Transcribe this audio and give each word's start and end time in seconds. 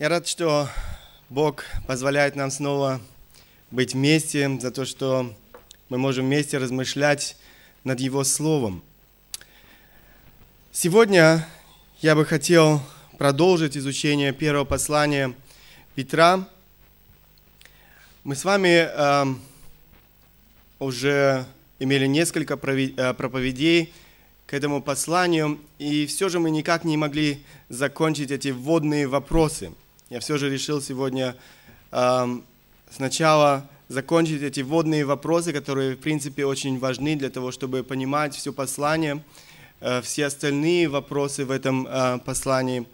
Я 0.00 0.08
рад, 0.08 0.26
что 0.26 0.66
Бог 1.28 1.66
позволяет 1.86 2.34
нам 2.34 2.50
снова 2.50 3.02
быть 3.70 3.92
вместе, 3.92 4.48
за 4.58 4.70
то, 4.70 4.86
что 4.86 5.36
мы 5.90 5.98
можем 5.98 6.24
вместе 6.24 6.56
размышлять 6.56 7.36
над 7.84 8.00
Его 8.00 8.24
Словом. 8.24 8.82
Сегодня 10.72 11.46
я 12.00 12.14
бы 12.14 12.24
хотел 12.24 12.80
продолжить 13.18 13.76
изучение 13.76 14.32
первого 14.32 14.64
послания 14.64 15.34
Петра. 15.94 16.48
Мы 18.24 18.36
с 18.36 18.44
вами 18.46 18.88
э, 18.90 19.26
уже 20.78 21.44
имели 21.78 22.06
несколько 22.06 22.54
э, 22.54 23.12
проповедей 23.12 23.92
к 24.46 24.54
этому 24.54 24.80
посланию, 24.80 25.60
и 25.78 26.06
все 26.06 26.30
же 26.30 26.40
мы 26.40 26.50
никак 26.50 26.84
не 26.84 26.96
могли 26.96 27.44
закончить 27.68 28.30
эти 28.30 28.48
вводные 28.48 29.06
вопросы. 29.06 29.72
Я 30.10 30.20
все 30.20 30.36
же 30.36 30.50
решил 30.50 30.82
сегодня 30.82 31.34
э, 31.90 32.38
сначала 32.90 33.66
закончить 33.88 34.42
эти 34.42 34.60
вводные 34.60 35.06
вопросы, 35.06 35.52
которые, 35.54 35.96
в 35.96 36.00
принципе, 36.00 36.44
очень 36.44 36.78
важны 36.78 37.16
для 37.16 37.30
того, 37.30 37.50
чтобы 37.50 37.82
понимать 37.82 38.34
все 38.34 38.52
послание– 38.52 39.24
Э, 39.80 40.02
все 40.02 40.26
остальные 40.26 40.88
вопросы 40.88 41.46
в 41.46 41.50
этом 41.50 41.86
э, 41.86 42.18
послании. 42.18 42.86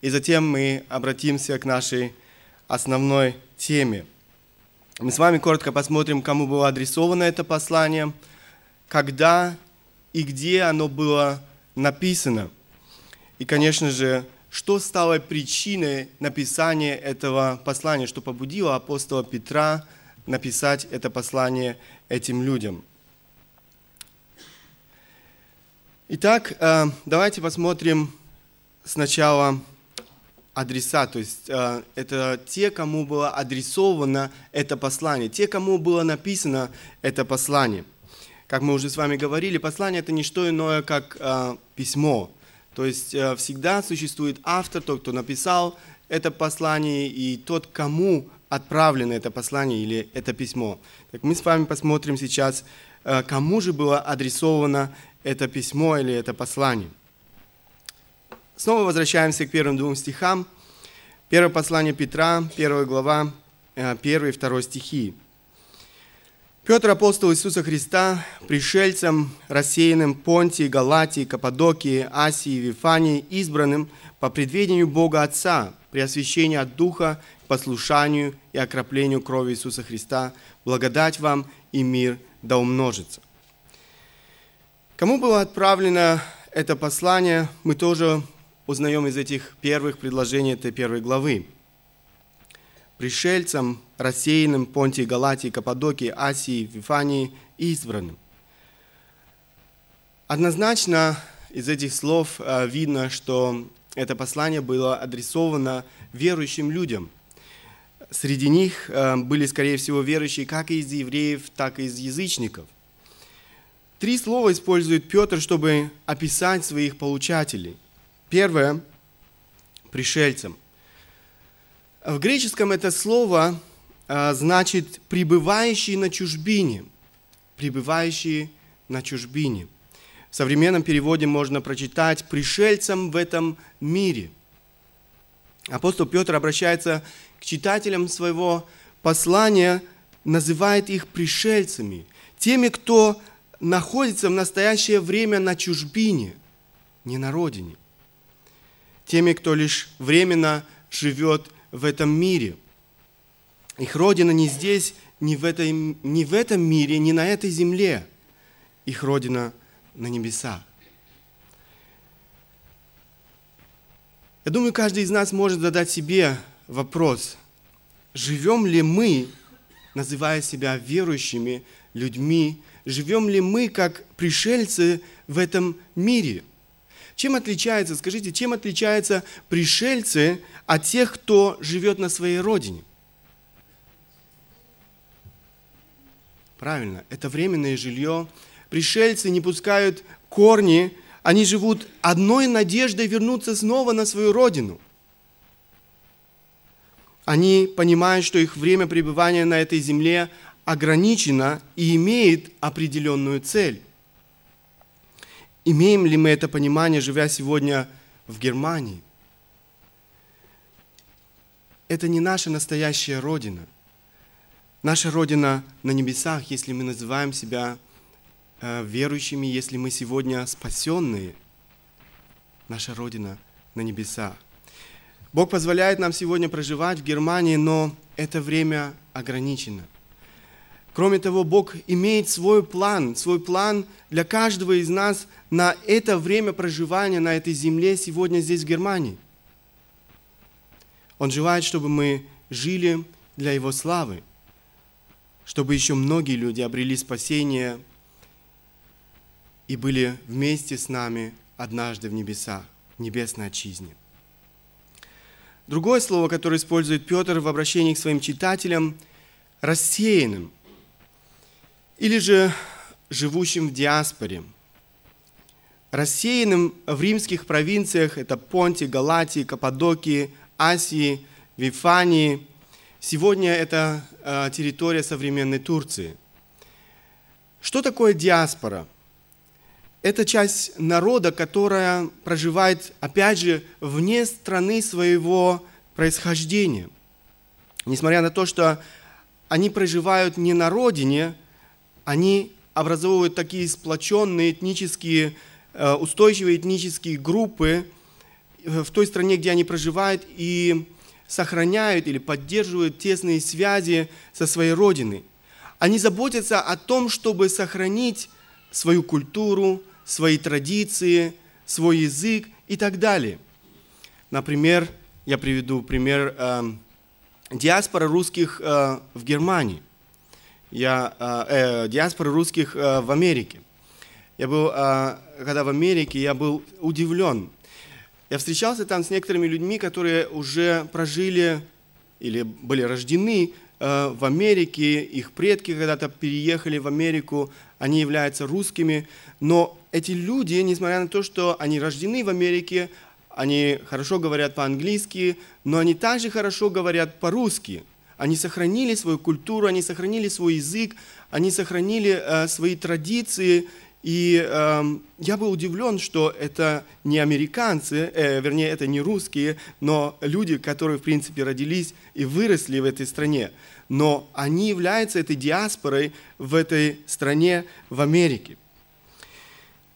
И 0.00 0.08
затем 0.08 0.48
мы 0.48 0.84
обратимся 0.88 1.58
к 1.58 1.64
нашей 1.64 2.14
основной 2.68 3.34
теме. 3.56 4.06
Мы 5.00 5.10
с 5.10 5.18
вами 5.18 5.38
коротко 5.38 5.72
посмотрим, 5.72 6.22
кому 6.22 6.46
было 6.46 6.68
адресовано 6.68 7.24
это 7.24 7.42
послание, 7.42 8.12
когда 8.88 9.56
и 10.12 10.22
где 10.22 10.62
оно 10.62 10.88
было 10.88 11.42
написано. 11.74 12.50
И, 13.40 13.44
конечно 13.44 13.90
же, 13.90 14.24
что 14.50 14.78
стало 14.78 15.18
причиной 15.18 16.08
написания 16.20 16.96
этого 16.96 17.60
послания, 17.64 18.06
что 18.06 18.20
побудило 18.20 18.74
апостола 18.74 19.24
Петра 19.24 19.86
написать 20.26 20.86
это 20.90 21.10
послание 21.10 21.76
этим 22.08 22.42
людям. 22.42 22.84
Итак, 26.08 26.56
э, 26.58 26.86
давайте 27.04 27.42
посмотрим 27.42 28.12
сначала 28.82 29.60
адреса, 30.54 31.06
то 31.06 31.18
есть 31.18 31.48
э, 31.48 31.82
это 31.94 32.40
те, 32.46 32.70
кому 32.70 33.06
было 33.06 33.30
адресовано 33.30 34.32
это 34.52 34.76
послание, 34.76 35.28
те, 35.28 35.46
кому 35.46 35.78
было 35.78 36.02
написано 36.02 36.70
это 37.02 37.24
послание. 37.24 37.84
Как 38.46 38.62
мы 38.62 38.72
уже 38.72 38.88
с 38.88 38.96
вами 38.96 39.16
говорили, 39.16 39.58
послание 39.58 40.00
это 40.00 40.10
не 40.10 40.22
что 40.22 40.48
иное, 40.48 40.80
как 40.80 41.18
э, 41.20 41.56
письмо. 41.76 42.30
То 42.78 42.84
есть 42.84 43.08
всегда 43.08 43.82
существует 43.82 44.38
автор, 44.44 44.80
тот, 44.80 45.00
кто 45.00 45.10
написал 45.10 45.76
это 46.08 46.30
послание, 46.30 47.08
и 47.08 47.36
тот, 47.36 47.66
кому 47.66 48.28
отправлено 48.48 49.14
это 49.14 49.32
послание 49.32 49.82
или 49.82 50.08
это 50.14 50.32
письмо. 50.32 50.78
Так 51.10 51.24
мы 51.24 51.34
с 51.34 51.44
вами 51.44 51.64
посмотрим 51.64 52.16
сейчас, 52.16 52.64
кому 53.26 53.60
же 53.60 53.72
было 53.72 53.98
адресовано 53.98 54.94
это 55.24 55.48
письмо 55.48 55.98
или 55.98 56.14
это 56.14 56.34
послание. 56.34 56.88
Снова 58.54 58.84
возвращаемся 58.84 59.44
к 59.44 59.50
первым 59.50 59.76
двум 59.76 59.96
стихам. 59.96 60.46
Первое 61.30 61.50
послание 61.50 61.92
Петра, 61.92 62.44
первая 62.56 62.84
глава, 62.84 63.32
э, 63.74 63.96
первый 64.00 64.28
и 64.28 64.32
второй 64.32 64.62
стихи. 64.62 65.14
Петр, 66.68 66.90
апостол 66.90 67.32
Иисуса 67.32 67.62
Христа, 67.62 68.22
пришельцам, 68.46 69.30
рассеянным 69.48 70.14
Понтии, 70.14 70.68
Галатии, 70.68 71.24
Каппадокии, 71.24 72.06
Асии, 72.12 72.58
Вифании, 72.58 73.24
избранным 73.30 73.88
по 74.20 74.28
предведению 74.28 74.86
Бога 74.86 75.22
Отца, 75.22 75.72
при 75.90 76.00
освящении 76.00 76.58
от 76.58 76.76
Духа, 76.76 77.22
послушанию 77.46 78.34
и 78.52 78.58
окроплению 78.58 79.22
крови 79.22 79.52
Иисуса 79.52 79.82
Христа, 79.82 80.34
благодать 80.66 81.20
вам 81.20 81.46
и 81.72 81.82
мир 81.82 82.18
да 82.42 82.58
умножится. 82.58 83.22
Кому 84.96 85.18
было 85.18 85.40
отправлено 85.40 86.22
это 86.52 86.76
послание, 86.76 87.48
мы 87.64 87.76
тоже 87.76 88.22
узнаем 88.66 89.06
из 89.06 89.16
этих 89.16 89.56
первых 89.62 89.96
предложений 89.96 90.52
этой 90.52 90.70
первой 90.70 91.00
главы. 91.00 91.46
Пришельцам, 92.98 93.80
рассеянным 93.96 94.66
Понтии, 94.66 95.02
Галатии, 95.02 95.50
Каппадокии, 95.50 96.12
Асии, 96.14 96.64
Вифании 96.64 97.32
избранным. 97.56 98.18
Однозначно 100.26 101.16
из 101.50 101.68
этих 101.68 101.94
слов 101.94 102.40
э, 102.40 102.66
видно, 102.66 103.08
что 103.08 103.66
это 103.94 104.16
послание 104.16 104.60
было 104.60 104.96
адресовано 104.96 105.84
верующим 106.12 106.72
людям. 106.72 107.08
Среди 108.10 108.48
них 108.48 108.90
э, 108.90 109.16
были, 109.16 109.46
скорее 109.46 109.76
всего, 109.76 110.00
верующие 110.00 110.44
как 110.44 110.72
из 110.72 110.92
евреев, 110.92 111.50
так 111.50 111.78
и 111.78 111.84
из 111.84 111.98
язычников. 111.98 112.66
Три 114.00 114.18
слова 114.18 114.50
использует 114.52 115.08
Петр, 115.08 115.40
чтобы 115.40 115.90
описать 116.04 116.64
своих 116.64 116.98
получателей. 116.98 117.76
Первое– 118.28 118.80
пришельцам. 119.90 120.56
В 122.08 122.20
греческом 122.20 122.72
это 122.72 122.90
слово 122.90 123.60
а, 124.06 124.32
значит 124.32 124.98
«пребывающий 125.10 125.94
на 125.96 126.08
чужбине». 126.08 126.86
Пребывающий 127.58 128.50
на 128.88 129.02
чужбине. 129.02 129.68
В 130.30 130.36
современном 130.36 130.82
переводе 130.82 131.26
можно 131.26 131.60
прочитать 131.60 132.24
«пришельцам 132.24 133.10
в 133.10 133.16
этом 133.16 133.58
мире». 133.78 134.30
Апостол 135.68 136.06
Петр 136.06 136.34
обращается 136.34 137.04
к 137.38 137.44
читателям 137.44 138.08
своего 138.08 138.66
послания, 139.02 139.82
называет 140.24 140.88
их 140.88 141.08
пришельцами, 141.08 142.06
теми, 142.38 142.68
кто 142.68 143.20
находится 143.60 144.28
в 144.28 144.32
настоящее 144.32 145.00
время 145.00 145.40
на 145.40 145.54
чужбине, 145.56 146.32
не 147.04 147.18
на 147.18 147.32
родине. 147.32 147.76
Теми, 149.04 149.34
кто 149.34 149.54
лишь 149.54 149.90
временно 149.98 150.64
живет 150.90 151.50
в 151.70 151.84
этом 151.84 152.10
мире. 152.10 152.56
Их 153.78 153.94
родина 153.94 154.30
не 154.30 154.48
здесь, 154.48 154.94
не 155.20 155.36
в, 155.36 155.44
этой, 155.44 155.72
не 155.72 156.24
в 156.24 156.34
этом 156.34 156.60
мире, 156.60 156.98
не 156.98 157.12
на 157.12 157.26
этой 157.26 157.50
земле. 157.50 158.06
Их 158.86 159.02
родина 159.02 159.52
на 159.94 160.06
небесах. 160.06 160.62
Я 164.44 164.52
думаю, 164.52 164.72
каждый 164.72 165.02
из 165.02 165.10
нас 165.10 165.32
может 165.32 165.60
задать 165.60 165.90
себе 165.90 166.38
вопрос, 166.68 167.36
живем 168.14 168.66
ли 168.66 168.80
мы, 168.80 169.28
называя 169.94 170.40
себя 170.40 170.76
верующими 170.76 171.62
людьми, 171.92 172.62
живем 172.86 173.28
ли 173.28 173.40
мы 173.40 173.68
как 173.68 174.04
пришельцы 174.16 175.02
в 175.26 175.36
этом 175.36 175.76
мире? 175.94 176.44
Чем 177.18 177.34
отличается, 177.34 177.96
скажите, 177.96 178.30
чем 178.30 178.52
отличаются 178.52 179.24
пришельцы 179.48 180.40
от 180.66 180.84
тех, 180.84 181.14
кто 181.14 181.58
живет 181.58 181.98
на 181.98 182.08
своей 182.08 182.38
родине? 182.38 182.84
Правильно, 186.60 187.02
это 187.10 187.28
временное 187.28 187.76
жилье. 187.76 188.28
Пришельцы 188.70 189.30
не 189.30 189.40
пускают 189.40 190.04
корни, 190.28 190.96
они 191.24 191.44
живут 191.44 191.88
одной 192.02 192.46
надеждой 192.46 193.08
вернуться 193.08 193.56
снова 193.56 193.90
на 193.90 194.06
свою 194.06 194.32
родину. 194.32 194.80
Они 197.24 197.68
понимают, 197.76 198.24
что 198.24 198.38
их 198.38 198.56
время 198.56 198.86
пребывания 198.86 199.44
на 199.44 199.58
этой 199.58 199.80
земле 199.80 200.30
ограничена 200.64 201.62
и 201.74 201.96
имеет 201.96 202.52
определенную 202.60 203.40
цель. 203.40 203.82
Имеем 205.70 206.06
ли 206.06 206.16
мы 206.16 206.30
это 206.30 206.48
понимание, 206.48 207.02
живя 207.02 207.28
сегодня 207.28 207.86
в 208.26 208.38
Германии? 208.38 209.02
Это 211.88 212.08
не 212.08 212.20
наша 212.20 212.48
настоящая 212.48 213.18
Родина. 213.18 213.66
Наша 214.82 215.10
Родина 215.10 215.62
на 215.82 215.90
небесах, 215.90 216.44
если 216.50 216.72
мы 216.72 216.84
называем 216.84 217.34
себя 217.34 217.76
э, 218.62 218.82
верующими, 218.82 219.46
если 219.46 219.76
мы 219.76 219.90
сегодня 219.90 220.46
спасенные. 220.46 221.34
Наша 222.68 222.94
Родина 222.94 223.36
на 223.74 223.82
небесах. 223.82 224.32
Бог 225.34 225.50
позволяет 225.50 225.98
нам 225.98 226.14
сегодня 226.14 226.48
проживать 226.48 227.00
в 227.00 227.04
Германии, 227.04 227.56
но 227.56 227.94
это 228.16 228.40
время 228.40 228.94
ограничено– 229.12 229.84
Кроме 230.98 231.20
того, 231.20 231.44
Бог 231.44 231.76
имеет 231.86 232.28
свой 232.28 232.64
план, 232.64 233.14
свой 233.14 233.38
план 233.38 233.86
для 234.10 234.24
каждого 234.24 234.72
из 234.72 234.88
нас 234.88 235.28
на 235.48 235.76
это 235.86 236.18
время 236.18 236.52
проживания 236.52 237.20
на 237.20 237.36
этой 237.36 237.52
земле 237.52 237.96
сегодня 237.96 238.40
здесь, 238.40 238.64
в 238.64 238.66
Германии. 238.66 239.16
Он 241.20 241.30
желает, 241.30 241.62
чтобы 241.62 241.88
мы 241.88 242.26
жили 242.50 243.04
для 243.36 243.52
Его 243.52 243.70
славы, 243.70 244.24
чтобы 245.44 245.72
еще 245.72 245.94
многие 245.94 246.34
люди 246.34 246.62
обрели 246.62 246.96
спасение 246.96 247.78
и 249.68 249.76
были 249.76 250.18
вместе 250.26 250.76
с 250.76 250.88
нами 250.88 251.32
однажды 251.56 252.08
в 252.08 252.12
небесах, 252.12 252.64
в 252.96 253.02
небесной 253.02 253.46
отчизне. 253.46 253.94
Другое 255.68 256.00
слово, 256.00 256.26
которое 256.26 256.56
использует 256.56 257.06
Петр 257.06 257.38
в 257.38 257.46
обращении 257.46 257.94
к 257.94 257.98
своим 257.98 258.18
читателям– 258.18 258.96
рассеянным 259.60 260.52
или 261.98 262.18
же 262.18 262.52
живущим 263.10 263.68
в 263.68 263.72
диаспоре. 263.72 264.42
Рассеянным 265.90 266.74
в 266.86 267.00
римских 267.00 267.46
провинциях– 267.46 268.18
это 268.18 268.36
Понти, 268.36 268.86
Галатии, 268.86 269.42
Каппадокии, 269.42 270.30
Асии, 270.58 271.24
Вифании. 271.56 272.46
Сегодня 273.00 273.54
это 273.54 274.04
э, 274.22 274.50
территория 274.52 275.02
современной 275.02 275.58
Турции. 275.58 276.16
Что 277.60 277.82
такое 277.82 278.12
диаспора? 278.12 278.86
Это 280.02 280.24
часть 280.24 280.78
народа, 280.78 281.32
которая 281.32 282.08
проживает, 282.22 282.92
опять 283.00 283.38
же, 283.38 283.64
вне 283.80 284.26
страны 284.26 284.82
своего 284.82 285.64
происхождения. 285.96 286.88
Несмотря 287.86 288.20
на 288.20 288.30
то, 288.30 288.46
что 288.46 288.80
они 289.48 289.70
проживают 289.70 290.36
не 290.36 290.52
на 290.52 290.70
родине, 290.70 291.34
они 292.08 292.52
образовывают 292.72 293.34
такие 293.34 293.68
сплоченные 293.68 294.52
этнические, 294.52 295.36
э, 295.74 295.92
устойчивые 295.92 296.56
этнические 296.56 297.18
группы 297.18 297.84
э, 298.64 298.82
в 298.82 298.90
той 298.90 299.06
стране, 299.06 299.36
где 299.36 299.50
они 299.50 299.62
проживают, 299.62 300.24
и 300.26 300.88
сохраняют 301.26 302.06
или 302.06 302.16
поддерживают 302.16 302.98
тесные 302.98 303.42
связи 303.42 304.08
со 304.32 304.46
своей 304.46 304.72
родиной. 304.72 305.22
Они 305.78 305.98
заботятся 305.98 306.62
о 306.62 306.78
том, 306.78 307.10
чтобы 307.10 307.50
сохранить 307.50 308.30
свою 308.70 309.02
культуру, 309.02 309.82
свои 310.06 310.38
традиции, 310.38 311.34
свой 311.66 311.98
язык 311.98 312.48
и 312.68 312.78
так 312.78 312.98
далее. 312.98 313.38
Например, 314.30 314.88
я 315.26 315.36
приведу 315.36 315.82
пример 315.82 316.34
э, 316.38 316.72
диаспора 317.50 318.08
русских 318.08 318.62
э, 318.64 318.98
в 319.12 319.24
Германии 319.24 319.82
я, 320.70 321.14
э, 321.18 321.44
э, 321.84 321.88
диаспоры 321.88 322.30
русских 322.30 322.76
э, 322.76 323.00
в 323.00 323.10
Америке. 323.10 323.60
Я 324.36 324.48
был, 324.48 324.70
э, 324.74 325.16
когда 325.38 325.64
в 325.64 325.68
Америке, 325.68 326.20
я 326.20 326.34
был 326.34 326.62
удивлен. 326.80 327.48
Я 328.30 328.38
встречался 328.38 328.84
там 328.84 329.02
с 329.02 329.10
некоторыми 329.10 329.46
людьми, 329.46 329.78
которые 329.78 330.28
уже 330.28 330.86
прожили 330.92 331.60
или 332.20 332.42
были 332.42 332.82
рождены 332.82 333.52
э, 333.80 334.08
в 334.08 334.24
Америке, 334.24 335.02
их 335.02 335.32
предки 335.32 335.72
когда-то 335.72 336.08
переехали 336.08 336.78
в 336.78 336.86
Америку, 336.86 337.50
они 337.78 338.00
являются 338.00 338.46
русскими, 338.46 339.08
но 339.40 339.78
эти 339.92 340.10
люди, 340.10 340.54
несмотря 340.54 341.00
на 341.00 341.08
то, 341.08 341.22
что 341.22 341.56
они 341.58 341.80
рождены 341.80 342.24
в 342.24 342.28
Америке, 342.28 342.90
они 343.30 343.78
хорошо 343.86 344.18
говорят 344.18 344.56
по-английски, 344.56 345.38
но 345.64 345.78
они 345.78 345.94
также 345.94 346.28
хорошо 346.28 346.70
говорят 346.70 347.20
по-русски– 347.20 347.84
они 348.18 348.36
сохранили 348.36 348.94
свою 348.96 349.16
культуру, 349.18 349.68
они 349.68 349.80
сохранили 349.80 350.28
свой 350.28 350.54
язык, 350.54 350.96
они 351.30 351.50
сохранили 351.50 352.20
э, 352.20 352.48
свои 352.48 352.74
традиции. 352.74 353.68
И 354.02 354.44
э, 354.44 354.98
я 355.18 355.36
был 355.36 355.52
удивлен, 355.52 356.00
что 356.00 356.34
это 356.38 356.84
не 357.04 357.20
американцы, 357.20 358.10
э, 358.12 358.40
вернее, 358.40 358.68
это 358.70 358.88
не 358.88 359.00
русские, 359.00 359.56
но 359.80 360.18
люди, 360.20 360.58
которые, 360.58 360.98
в 360.98 361.02
принципе, 361.02 361.44
родились 361.44 361.94
и 362.14 362.24
выросли 362.24 362.80
в 362.80 362.84
этой 362.84 363.06
стране. 363.06 363.52
Но 363.88 364.28
они 364.34 364.68
являются 364.68 365.20
этой 365.20 365.36
диаспорой 365.36 366.12
в 366.38 366.56
этой 366.56 366.98
стране, 367.06 367.64
в 367.88 368.00
Америке. 368.00 368.56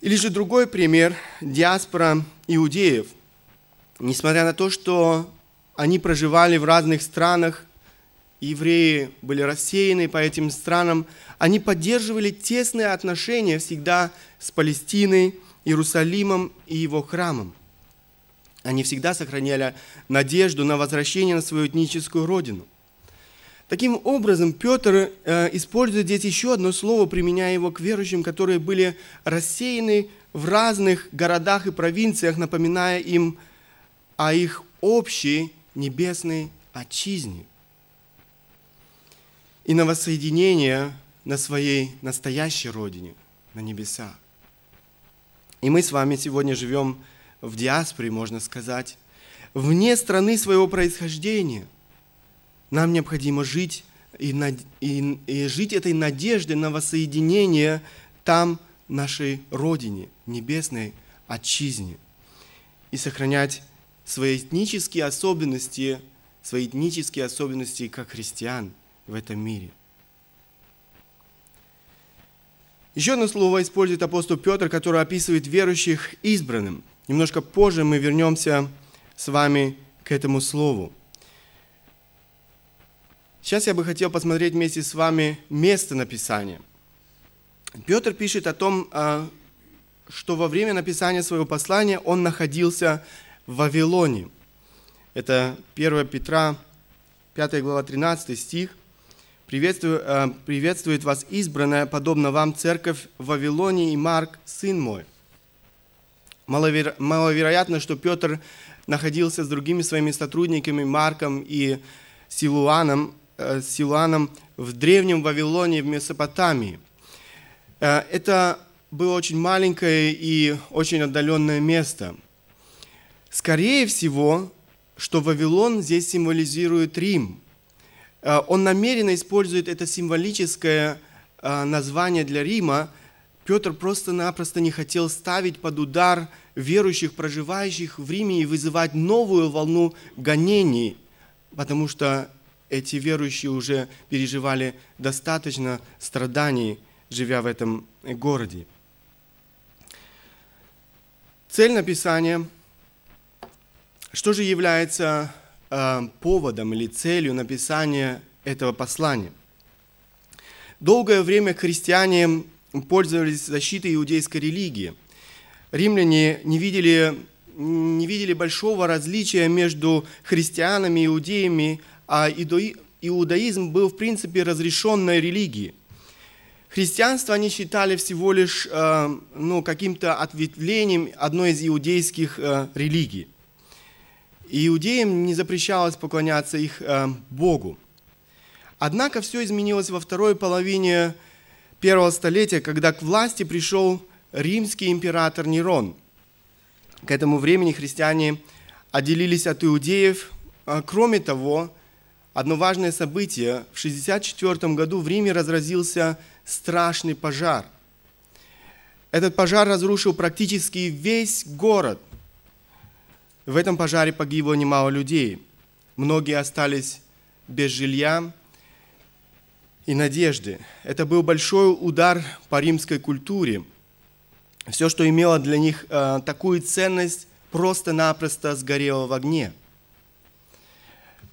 Или 0.01 0.15
же 0.15 0.31
другой 0.31 0.69
пример– 0.69 1.17
диаспора 1.41 2.25
иудеев. 2.47 3.09
Несмотря 3.99 4.45
на 4.45 4.55
то, 4.55 4.71
что 4.71 5.29
они 5.75 5.99
проживали 5.99 6.57
в 6.57 6.65
разных 6.65 7.03
странах, 7.03 7.67
евреи 8.43 9.11
были 9.23 9.41
рассеяны 9.41 10.09
по 10.09 10.19
этим 10.19 10.51
странам, 10.51 11.07
они 11.39 11.61
поддерживали 11.61 12.31
тесные 12.31 12.89
отношения 12.89 13.59
всегда 13.59 14.11
с 14.39 14.51
Палестиной, 14.51 15.37
Иерусалимом 15.65 16.53
и 16.67 16.77
его 16.77 17.03
храмом. 17.03 17.55
Они 18.65 18.83
всегда 18.83 19.15
сохраняли 19.15 19.75
надежду 20.09 20.65
на 20.65 20.77
возвращение 20.77 21.37
на 21.37 21.41
свою 21.41 21.69
этническую 21.69 22.27
родину. 22.27 22.67
Таким 23.69 24.01
образом, 24.05 24.53
Петр 24.53 25.11
э, 25.25 25.49
использует 25.53 26.07
здесь 26.07 26.25
еще 26.25 26.55
одно 26.55 26.73
слово, 26.73 27.07
применяя 27.07 27.55
его 27.55 27.71
к 27.71 27.81
верующим, 27.81 28.25
которые 28.25 28.59
были 28.59 28.97
рассеяны 29.25 30.09
в 30.33 30.49
разных 30.49 31.09
городах 31.13 31.67
и 31.67 31.71
провинциях, 31.71 32.37
напоминая 32.37 32.99
им 32.99 33.39
о 34.17 34.35
их 34.35 34.63
общей 34.81 35.53
небесной 35.75 36.51
отчизне 36.73 37.47
и 39.65 39.75
на 39.75 39.85
воссоединение 39.85 40.93
на 41.25 41.39
своей 41.39 41.95
настоящей 42.03 42.71
родине, 42.71 43.15
на 43.55 43.61
небесах. 43.61 44.19
И 45.61 45.71
мы 45.71 45.83
с 45.83 45.93
вами 45.93 46.17
сегодня 46.17 46.57
живем 46.57 46.99
в 47.41 47.55
диаспоре, 47.55 48.11
можно 48.11 48.41
сказать, 48.41 48.99
вне 49.55 49.97
страны 49.97 50.37
своего 50.37 50.67
происхождения. 50.67 51.67
Нам 52.71 52.93
необходимо 52.93 53.45
жить 53.45 53.85
и, 54.19 54.35
и, 54.81 55.19
и 55.27 55.47
жить 55.47 55.73
этой 55.73 55.93
надеждой 55.93 56.57
на 56.57 56.71
воссоединение 56.71 57.83
там, 58.25 58.59
нашей 58.89 59.43
родине, 59.51 60.09
небесной 60.27 60.93
отчизне, 61.29 61.97
и 62.91 62.97
сохранять 62.97 63.63
свои 64.05 64.39
этнические 64.39 65.05
особенности, 65.05 66.01
свои 66.43 66.67
этнические 66.67 67.27
особенности 67.27 67.87
как 67.87 68.11
христиан– 68.11 68.73
в 69.13 69.15
этом 69.15 69.39
мире. 69.39 69.71
Еще 72.95 73.13
одно 73.13 73.29
слово 73.29 73.63
использует 73.63 74.03
апостол 74.03 74.39
Петр, 74.39 74.71
которое 74.71 75.03
описывает 75.03 75.47
верующих 75.47 76.15
избранным. 76.23 76.83
Немножко 77.09 77.43
позже 77.43 77.85
мы 77.85 77.99
вернемся 77.99 78.69
с 79.15 79.29
вами 79.29 79.77
к 80.03 80.13
этому 80.13 80.41
слову. 80.41 80.93
Сейчас 83.43 83.67
я 83.67 83.75
бы 83.75 83.85
хотел 83.85 84.11
посмотреть 84.11 84.55
вместе 84.55 84.83
с 84.83 84.95
вами 84.95 85.39
место 85.51 85.95
написания. 85.95 86.61
Петр 87.87 88.15
пишет 88.15 88.47
о 88.47 88.55
том, 88.55 88.89
а, 88.93 89.29
что 90.09 90.37
во 90.37 90.49
время 90.49 90.73
написания 90.73 91.23
своего 91.23 91.45
послания 91.45 91.99
он 91.99 92.23
находился 92.23 93.05
в 93.47 93.57
Вавилоне. 93.57 94.31
Это 95.13 95.57
1 95.75 96.07
Петра, 96.07 96.57
5 97.35 97.61
глава, 97.61 97.83
13 97.83 98.39
стих. 98.39 98.71
Приветствую, 99.53 100.01
э, 100.03 100.29
приветствует 100.47 101.05
вас 101.05 101.27
избранная, 101.29 101.85
подобно 101.85 102.31
вам, 102.31 102.55
церковь 102.55 103.09
в 103.19 103.27
Вавилоне 103.27 103.93
и 103.93 103.97
Марк, 103.99 104.39
сын 104.47 104.81
мой. 104.81 105.05
Маловеро... 106.47 106.95
Маловероятно, 106.97 107.79
что 107.79 107.95
Петр 107.97 108.41
находился 108.87 109.45
с 109.45 109.49
другими 109.49 109.83
своими 109.83 110.11
сотрудниками, 110.11 110.85
Марком 110.85 111.45
и 111.47 111.77
Силуаном, 112.31 113.15
э, 113.37 113.61
Силуаном 113.61 114.31
в 114.57 114.73
древнем 114.73 115.23
Вавилоне 115.23 115.83
в 115.83 115.87
Месопотамии. 115.87 116.81
Э, 117.81 118.05
это 118.11 118.59
было 118.91 119.15
очень 119.15 119.37
маленькое 119.37 120.17
и 120.19 120.57
очень 120.71 121.03
отдаленное 121.03 121.61
место. 121.61 122.17
Скорее 123.29 123.87
всего, 123.87 124.51
что 124.97 125.21
Вавилон 125.21 125.83
здесь 125.83 126.09
символизирует 126.09 126.97
Рим– 126.97 127.39
он 128.23 128.63
намеренно 128.65 129.15
использует 129.15 129.69
это 129.69 129.87
символическое 129.87 130.99
э, 131.41 131.65
название 131.65 132.25
для 132.25 132.45
Рима. 132.45 132.89
Петр 133.45 133.73
просто-напросто 133.73 134.61
не 134.61 134.71
хотел 134.71 135.11
ставить 135.11 135.59
под 135.59 135.79
удар 135.81 136.29
верующих, 136.55 137.15
проживающих 137.15 137.99
в 137.99 138.11
Риме, 138.11 138.43
и 138.43 138.47
вызывать 138.47 138.95
новую 138.95 139.51
волну 139.51 139.95
гонений, 140.17 140.97
потому 141.57 141.89
что 141.89 142.31
эти 142.69 142.97
верующие 142.97 143.51
уже 143.51 143.89
переживали 144.09 144.75
достаточно 144.99 145.81
страданий, 145.99 146.79
живя 147.11 147.43
в 147.43 147.47
этом 147.47 147.87
городе. 148.03 148.67
Цель 151.51 151.73
написания. 151.73 152.47
Что 154.13 154.33
же 154.33 154.43
является 154.43 155.35
Э, 155.75 156.07
поводом 156.21 156.75
или 156.75 156.87
целью 156.87 157.33
написания 157.33 158.21
этого 158.45 158.73
послания. 158.73 159.33
Долгое 160.81 161.23
время 161.23 161.55
христиане 161.55 162.45
пользовались 162.91 163.47
защитой 163.47 163.95
иудейской 163.95 164.39
религии. 164.43 164.93
Римляне 165.71 166.41
не 166.45 166.59
видели, 166.59 167.19
не 167.57 168.07
видели 168.07 168.35
большого 168.35 168.87
различия 168.87 169.49
между 169.49 170.05
христианами 170.25 171.01
и 171.01 171.07
иудеями, 171.07 171.81
а 172.07 172.29
иудаизм 172.29 173.71
был 173.71 173.89
в 173.89 173.97
принципе 173.97 174.43
разрешенной 174.43 175.23
религией. 175.23 175.73
Христианство 176.69 177.35
они 177.35 177.49
считали 177.49 177.97
всего 177.97 178.33
лишь 178.33 178.69
э, 178.71 179.17
ну, 179.35 179.63
каким-то 179.63 180.17
ответвлением 180.17 181.09
одной 181.17 181.53
из 181.53 181.67
иудейских 181.67 182.39
э, 182.39 182.69
религий. 182.75 183.29
Иудеям 184.49 185.25
не 185.25 185.35
запрещалось 185.35 185.97
поклоняться 185.97 186.59
их 186.59 186.83
э, 186.83 187.09
Богу. 187.31 187.79
Однако 188.79 189.21
все 189.21 189.45
изменилось 189.45 189.91
во 189.91 190.01
второй 190.01 190.35
половине 190.35 191.15
первого 191.81 192.11
столетия, 192.11 192.61
когда 192.61 192.93
к 192.93 193.03
власти 193.03 193.45
пришел 193.45 194.03
римский 194.33 194.91
император 194.91 195.47
Нерон. 195.47 195.95
К 197.07 197.11
этому 197.11 197.39
времени 197.39 197.73
христиане 197.73 198.39
отделились 198.91 199.47
от 199.47 199.65
иудеев. 199.65 200.31
А, 200.67 200.83
кроме 200.83 201.21
того, 201.21 201.73
одно 202.35 202.57
важное 202.57 202.93
событие. 202.93 203.65
В 203.73 203.79
64 203.79 204.75
году 204.75 205.01
в 205.01 205.09
Риме 205.09 205.33
разразился 205.33 206.19
страшный 206.45 207.15
пожар. 207.15 207.65
Этот 209.11 209.37
пожар 209.37 209.69
разрушил 209.69 210.15
практически 210.15 210.79
весь 210.79 211.45
город. 211.47 212.01
В 213.45 213.57
этом 213.57 213.77
пожаре 213.77 214.13
погибло 214.13 214.55
немало 214.55 214.89
людей. 214.89 215.43
Многие 215.97 216.39
остались 216.39 217.01
без 217.49 217.73
жилья 217.73 218.33
и 219.85 219.95
надежды. 219.95 220.61
Это 220.85 221.05
был 221.07 221.25
большой 221.25 221.77
удар 221.79 222.23
по 222.49 222.61
римской 222.61 223.01
культуре. 223.01 223.65
Все, 224.69 224.89
что 224.89 225.09
имело 225.09 225.41
для 225.41 225.59
них 225.59 225.87
э, 225.89 226.21
такую 226.25 226.63
ценность, 226.63 227.27
просто-напросто 227.51 228.55
сгорело 228.55 229.09
в 229.09 229.13
огне. 229.13 229.53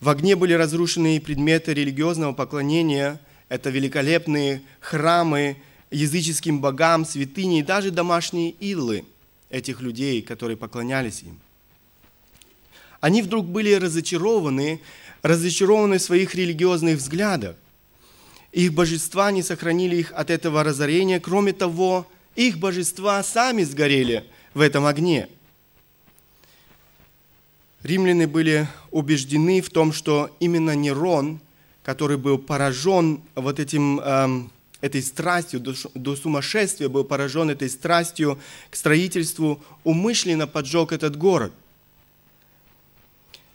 В 0.01 0.10
огне 0.10 0.36
были 0.36 0.54
разрушены 0.54 1.22
предметы 1.22 1.75
религиозного 1.75 2.34
поклонения. 2.34 3.20
Это 3.50 3.70
великолепные 3.70 4.63
храмы 4.80 5.58
языческим 5.92 6.60
богам, 6.60 7.06
святыни 7.06 7.60
и 7.60 7.63
даже 7.63 7.92
домашние 7.92 8.50
идолы 8.50 9.06
этих 9.51 9.82
людей, 9.82 10.24
которые 10.24 10.58
поклонялись 10.58 11.22
им. 11.22 11.39
Они 13.01 13.22
вдруг 13.22 13.46
были 13.46 13.74
разочарованы, 13.74 14.82
разочарованы 15.22 15.98
в 15.98 16.01
своих 16.01 16.36
религиозных 16.36 16.98
взглядах. 16.98 17.56
Их 18.51 18.74
божества 18.74 19.32
не 19.32 19.44
сохранили 19.44 19.96
их 19.96 20.12
от 20.13 20.29
этого 20.29 20.63
разорения. 20.63 21.20
Кроме 21.20 21.53
того, 21.53 22.08
их 22.36 22.58
божества 22.58 23.22
сами 23.24 23.63
сгорели 23.63 24.25
в 24.53 24.62
этом 24.62 24.86
огне. 24.86 25.29
Римляне 27.84 28.27
были 28.27 28.68
убеждены 28.91 29.62
в 29.62 29.70
том, 29.70 29.94
что 29.94 30.36
именно 30.39 30.75
Нерон, 30.75 31.39
который 31.84 32.18
был 32.18 32.38
поражен 32.38 33.22
вот 33.36 33.60
этим, 33.60 34.00
эм, 34.01 34.51
этой 34.82 35.01
страстью, 35.01 35.62
до, 35.62 35.74
до 35.94 36.15
сумасшествия 36.15 36.89
был 36.89 37.06
поражен 37.06 37.50
этой 37.50 37.70
страстью 37.70 38.38
к 38.70 38.75
строительству, 38.75 39.63
умышленно 39.86 40.46
поджег 40.46 40.91
этот 40.91 41.15
город. 41.15 41.53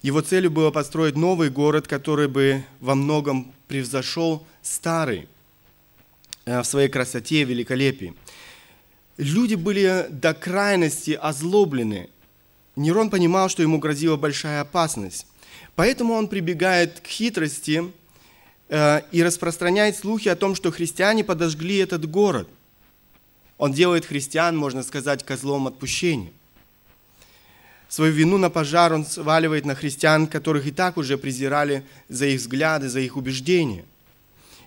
Его 0.04 0.20
целью 0.20 0.50
было 0.50 0.70
построить 0.70 1.16
новый 1.16 1.48
город, 1.48 1.88
который 1.88 2.28
бы 2.28 2.62
во 2.78 2.94
многом 2.94 3.54
превзошел 3.68 4.46
старый 4.60 5.26
э, 6.44 6.60
в 6.60 6.66
своей 6.66 6.90
красоте 6.90 7.40
и 7.40 7.44
великолепии. 7.44 8.12
Люди 9.16 9.54
были 9.54 10.06
до 10.10 10.34
крайности 10.34 11.12
озлоблены. 11.12 12.10
Нерон 12.76 13.08
понимал, 13.08 13.48
что 13.48 13.62
ему 13.62 13.78
грозила 13.78 14.16
большая 14.16 14.60
опасность. 14.60 15.26
Поэтому 15.74 16.12
он 16.12 16.28
прибегает 16.28 17.00
к 17.00 17.06
хитрости 17.06 17.90
э, 18.68 19.00
и 19.10 19.22
распространяет 19.22 19.96
слухи 19.96 20.28
о 20.28 20.36
том, 20.36 20.54
что 20.54 20.70
христиане 20.70 21.24
подожгли 21.24 21.78
этот 21.78 22.10
город. 22.10 22.46
Он 23.56 23.72
делает 23.72 24.04
христиан, 24.04 24.54
можно 24.54 24.82
сказать, 24.82 25.24
козлом 25.24 25.66
отпущения. 25.66 26.30
Свою 27.94 28.12
вину 28.12 28.38
на 28.38 28.50
пожар 28.50 28.92
он 28.92 29.06
сваливает 29.06 29.64
на 29.64 29.76
христиан, 29.76 30.26
которых 30.26 30.66
и 30.66 30.72
так 30.72 30.96
уже 30.96 31.16
презирали 31.16 31.84
за 32.08 32.26
их 32.26 32.40
взгляды, 32.40 32.88
за 32.88 32.98
их 32.98 33.16
убеждения. 33.16 33.84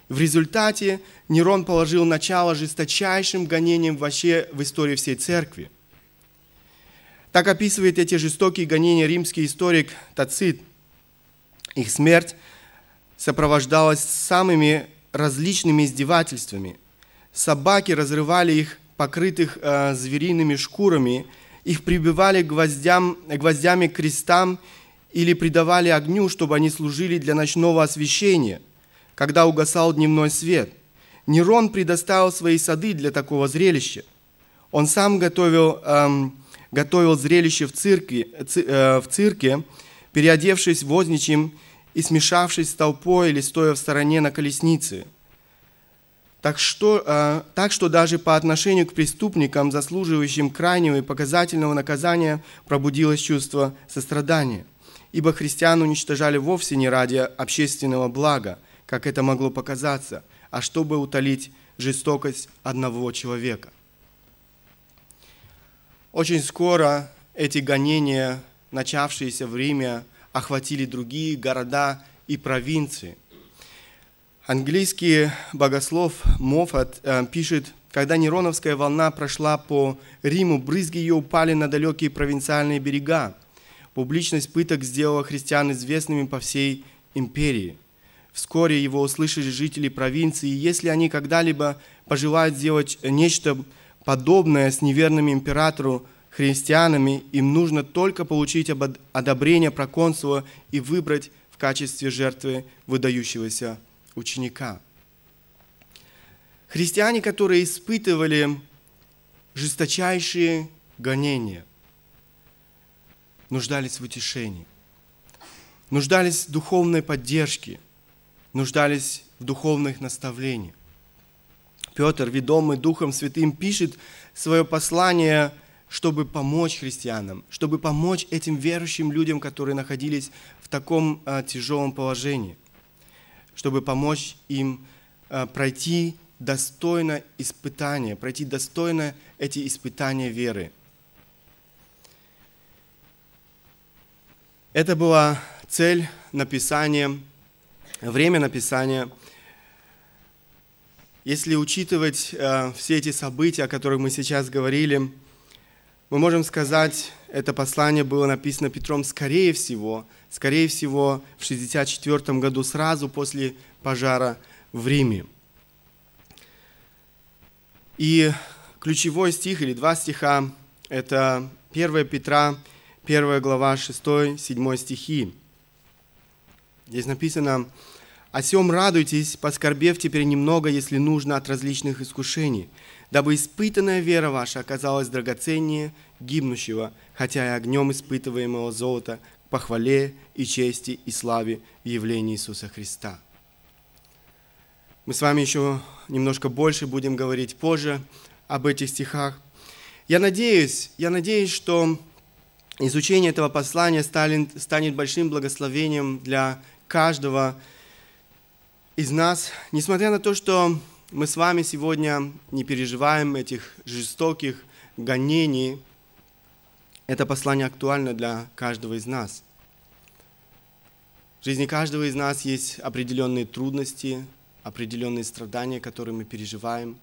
В 0.08 0.22
результате 0.22 1.02
Нерон 1.28 1.66
положил 1.66 2.06
начало 2.06 2.56
жесточайшим 2.56 3.46
гонениям 3.46 3.98
вообще 3.98 4.48
в 4.54 4.62
истории 4.62 4.96
всей 4.96 5.16
церкви. 5.16 5.70
Так 7.34 7.50
описывает 7.50 8.00
эти 8.00 8.16
жестокие 8.16 8.66
гонения 8.66 9.08
римский 9.08 9.44
историк 9.44 9.90
Тацит. 10.16 10.62
Их 11.76 11.92
смерть 11.92 12.34
сопровождалась 13.18 14.00
самыми 14.00 14.88
различными 15.12 15.84
издевательствами. 15.84 16.78
Собаки 17.34 17.92
разрывали 17.92 18.54
их, 18.54 18.80
покрытых 18.96 19.58
э, 19.62 19.96
звериными 19.96 20.56
шкурами, 20.56 21.26
их 21.68 21.84
прибивали 21.84 22.42
гвоздям, 22.42 23.18
гвоздями 23.28 23.88
к 23.88 23.94
крестам 23.94 24.60
или 25.12 25.34
придавали 25.34 25.90
огню, 25.90 26.30
чтобы 26.30 26.56
они 26.56 26.70
служили 26.70 27.18
для 27.18 27.36
ночного 27.36 27.84
освещения– 27.84 28.62
когда 29.18 29.48
угасал 29.48 29.94
дневной 29.94 30.30
свет. 30.30 30.70
Нерон 31.26 31.70
предоставил 31.70 32.32
свои 32.32 32.60
сады 32.60 32.94
для 32.94 33.10
такого 33.10 33.48
зрелища. 33.48 34.04
Он 34.72 34.86
сам 34.86 35.18
готовил, 35.18 35.80
эм, 35.84 36.38
готовил 36.72 37.18
зрелище 37.18 37.66
в 37.66 37.74
цирке, 37.74 38.28
ци, 38.48 38.62
э, 38.62 39.00
в 39.00 39.08
цирке, 39.08 39.64
переодевшись 40.14 40.84
возничим 40.84 41.52
и 41.96 42.04
смешавшись 42.04 42.70
с 42.70 42.76
толпой 42.76 43.32
или 43.32 43.42
стоя 43.42 43.74
в 43.74 43.78
стороне 43.80 44.22
на 44.22 44.30
колеснице. 44.30 45.06
Так 46.42 46.60
что, 46.60 47.04
э, 47.06 47.42
так 47.56 47.72
что 47.72 47.90
даже 47.90 48.20
по 48.20 48.36
отношению 48.36 48.86
к 48.86 48.94
преступникам, 48.94 49.72
заслуживающим 49.72 50.50
крайнего 50.50 50.98
и 50.98 51.02
показательного 51.02 51.74
наказания, 51.74 52.44
пробудилось 52.68 53.20
чувство 53.20 53.74
сострадания. 53.88 54.66
Ибо 55.12 55.34
христиан 55.34 55.82
уничтожали 55.82 56.38
вовсе 56.38 56.76
не 56.76 56.90
ради 56.90 57.18
общественного 57.18 58.08
блага, 58.08 58.60
как 58.86 59.08
это 59.08 59.24
могло 59.24 59.50
показаться, 59.50 60.24
а 60.52 60.62
чтобы 60.62 60.98
утолить 60.98 61.52
жестокость 61.78 62.50
одного 62.64 63.12
человека. 63.12 63.70
Очень 66.12 66.42
скоро 66.42 67.12
эти 67.34 67.60
гонения, 67.60 68.42
начавшиеся 68.72 69.48
в 69.48 69.56
Риме, 69.56 70.04
охватили 70.34 70.86
другие 70.86 71.36
города 71.36 72.04
и 72.28 72.38
провинции. 72.38 73.18
Английский 74.48 75.30
богослов 75.52 76.14
Моффат 76.40 77.02
э, 77.04 77.26
пишет, 77.30 77.74
когда 77.92 78.16
Нероновская 78.16 78.78
волна 78.78 79.12
прошла 79.12 79.58
по 79.58 80.00
Риму, 80.24 80.58
брызги 80.58 80.98
ее 80.98 81.16
упали 81.16 81.52
на 81.52 81.70
далекие 81.70 82.10
провинциальные 82.10 82.80
берега. 82.80 83.36
Публичность 83.94 84.54
пыток 84.54 84.86
сделала 84.86 85.26
христиан 85.26 85.74
известными 85.74 86.26
по 86.26 86.40
всей 86.40 86.86
империи– 87.14 87.76
Вскоре 88.38 88.84
его 88.84 89.02
услышали 89.02 89.50
жители 89.50 89.90
провинции, 89.90 90.48
и 90.48 90.54
если 90.54 90.90
они 90.90 91.10
когда-либо 91.10 91.76
пожелают 92.06 92.56
сделать 92.56 93.00
нечто 93.02 93.58
подобное 94.06 94.70
с 94.70 94.84
неверными 94.84 95.32
императору 95.32 96.06
христианами, 96.30 97.24
им 97.32 97.52
нужно 97.52 97.84
только 97.84 98.26
получить 98.26 98.70
одобрение 99.12 99.72
проконсула 99.72 100.44
и 100.70 100.80
выбрать 100.80 101.32
в 101.50 101.58
качестве 101.58 102.12
жертвы 102.12 102.64
выдающегося 102.86 103.80
ученика. 104.18 104.82
Христиане, 106.68 107.22
которые 107.22 107.64
испытывали 107.64 108.60
жесточайшие 109.54 110.68
гонения, 110.98 111.66
нуждались 113.50 114.00
в 114.00 114.04
утешении, 114.04 114.66
нуждались 115.90 116.48
в 116.48 116.52
духовной 116.52 117.02
поддержке– 117.02 117.80
нуждались 118.58 119.24
в 119.40 119.46
духовных 119.46 120.02
наставлениях. 120.02 120.74
Петр, 121.94 122.30
ведомый 122.30 122.78
Духом 122.78 123.14
Святым, 123.14 123.52
пишет 123.52 123.98
свое 124.34 124.66
послание, 124.66 125.54
чтобы 125.90 126.26
помочь 126.26 126.80
христианам, 126.80 127.44
чтобы 127.50 127.80
помочь 127.80 128.28
этим 128.30 128.56
верующим 128.56 129.12
людям, 129.12 129.40
которые 129.40 129.74
находились 129.74 130.32
в 130.62 130.68
таком 130.68 131.22
а, 131.26 131.44
тяжелом 131.44 131.92
положении, 131.92 132.58
чтобы 133.58 133.82
помочь 133.82 134.38
им 134.48 134.86
а, 135.30 135.48
пройти 135.48 136.16
достойно 136.38 137.24
испытания, 137.40 138.16
пройти 138.16 138.46
достойно 138.46 139.16
эти 139.40 139.66
испытания 139.66 140.30
веры. 140.30 140.72
Это 144.74 144.96
была 144.96 145.42
цель 145.68 146.08
написания 146.32 147.20
время 148.00 148.40
написания. 148.40 149.10
Если 151.24 151.56
учитывать 151.56 152.30
э, 152.34 152.72
все 152.74 152.98
эти 152.98 153.12
события, 153.12 153.64
о 153.64 153.68
которых 153.68 154.00
мы 154.00 154.12
сейчас 154.12 154.52
говорили, 154.52 155.12
мы 156.12 156.20
можем 156.20 156.44
сказать, 156.44 157.12
это 157.30 157.54
послание 157.54 158.04
было 158.04 158.26
написано 158.26 158.70
Петром 158.70 159.04
скорее 159.04 159.54
всего, 159.54 160.06
скорее 160.30 160.68
всего 160.68 161.22
в 161.38 161.46
64 161.46 162.40
году, 162.40 162.64
сразу 162.64 163.10
после 163.10 163.56
пожара 163.84 164.38
в 164.72 164.88
Риме. 164.88 165.26
И 167.98 168.32
ключевой 168.80 169.32
стих 169.32 169.62
или 169.62 169.74
два 169.74 169.96
стиха– 169.96 170.50
это 170.90 171.50
1 171.72 172.08
Петра, 172.08 172.56
1 173.06 173.42
глава 173.42 173.76
6-7 173.76 174.78
стихи. 174.78 175.34
Здесь 176.88 177.06
написано, 177.06 177.68
«О 178.32 178.42
сем 178.42 178.72
радуйтесь, 178.72 179.36
поскорбев 179.36 179.98
теперь 179.98 180.24
немного, 180.24 180.70
если 180.70 180.98
нужно, 180.98 181.36
от 181.36 181.50
различных 181.50 182.02
искушений, 182.02 182.70
дабы 183.12 183.36
испытанная 183.36 184.00
вера 184.00 184.30
ваша 184.30 184.60
оказалась 184.60 185.08
драгоценнее 185.08 185.94
гибнущего, 186.20 186.92
хотя 187.14 187.46
и 187.46 187.58
огнем 187.58 187.92
испытываемого 187.92 188.72
золота, 188.72 189.20
к 189.46 189.50
похвале 189.50 190.14
и 190.36 190.46
чести 190.46 191.00
и 191.06 191.12
славе 191.12 191.62
в 191.84 191.88
явлении 191.88 192.36
Иисуса 192.36 192.68
Христа». 192.68 193.20
Мы 195.08 195.14
с 195.14 195.22
вами 195.22 195.40
еще 195.40 195.80
немножко 196.10 196.50
больше 196.50 196.86
будем 196.86 197.16
говорить 197.16 197.56
позже 197.56 198.02
об 198.50 198.66
этих 198.66 198.90
стихах. 198.90 199.40
Я 200.10 200.20
надеюсь, 200.20 200.92
я 200.98 201.10
надеюсь, 201.10 201.50
что 201.50 201.98
изучение 202.78 203.32
этого 203.32 203.48
послания 203.48 204.04
станет 204.04 204.96
большим 204.96 205.30
благословением 205.30 206.20
для 206.20 206.62
каждого 206.90 207.58
из 208.98 209.10
нас, 209.10 209.52
несмотря 209.72 210.12
на 210.12 210.20
то, 210.20 210.34
что 210.34 210.78
мы 211.12 211.26
с 211.26 211.38
вами 211.38 211.62
сегодня 211.62 212.34
не 212.52 212.66
переживаем 212.66 213.36
этих 213.36 213.74
жестоких 213.86 214.64
гонений, 214.98 215.80
это 217.08 217.26
послание 217.26 217.68
актуально 217.68 218.14
для 218.14 218.48
каждого 218.56 218.96
из 218.96 219.06
нас. 219.06 219.42
В 221.40 221.46
жизни 221.46 221.66
каждого 221.66 222.10
из 222.10 222.16
нас 222.16 222.42
есть 222.42 222.80
определенные 222.80 223.46
трудности, 223.46 224.26
определенные 224.64 225.24
страдания, 225.24 225.80
которые 225.80 226.14
мы 226.14 226.26
переживаем. 226.26 226.98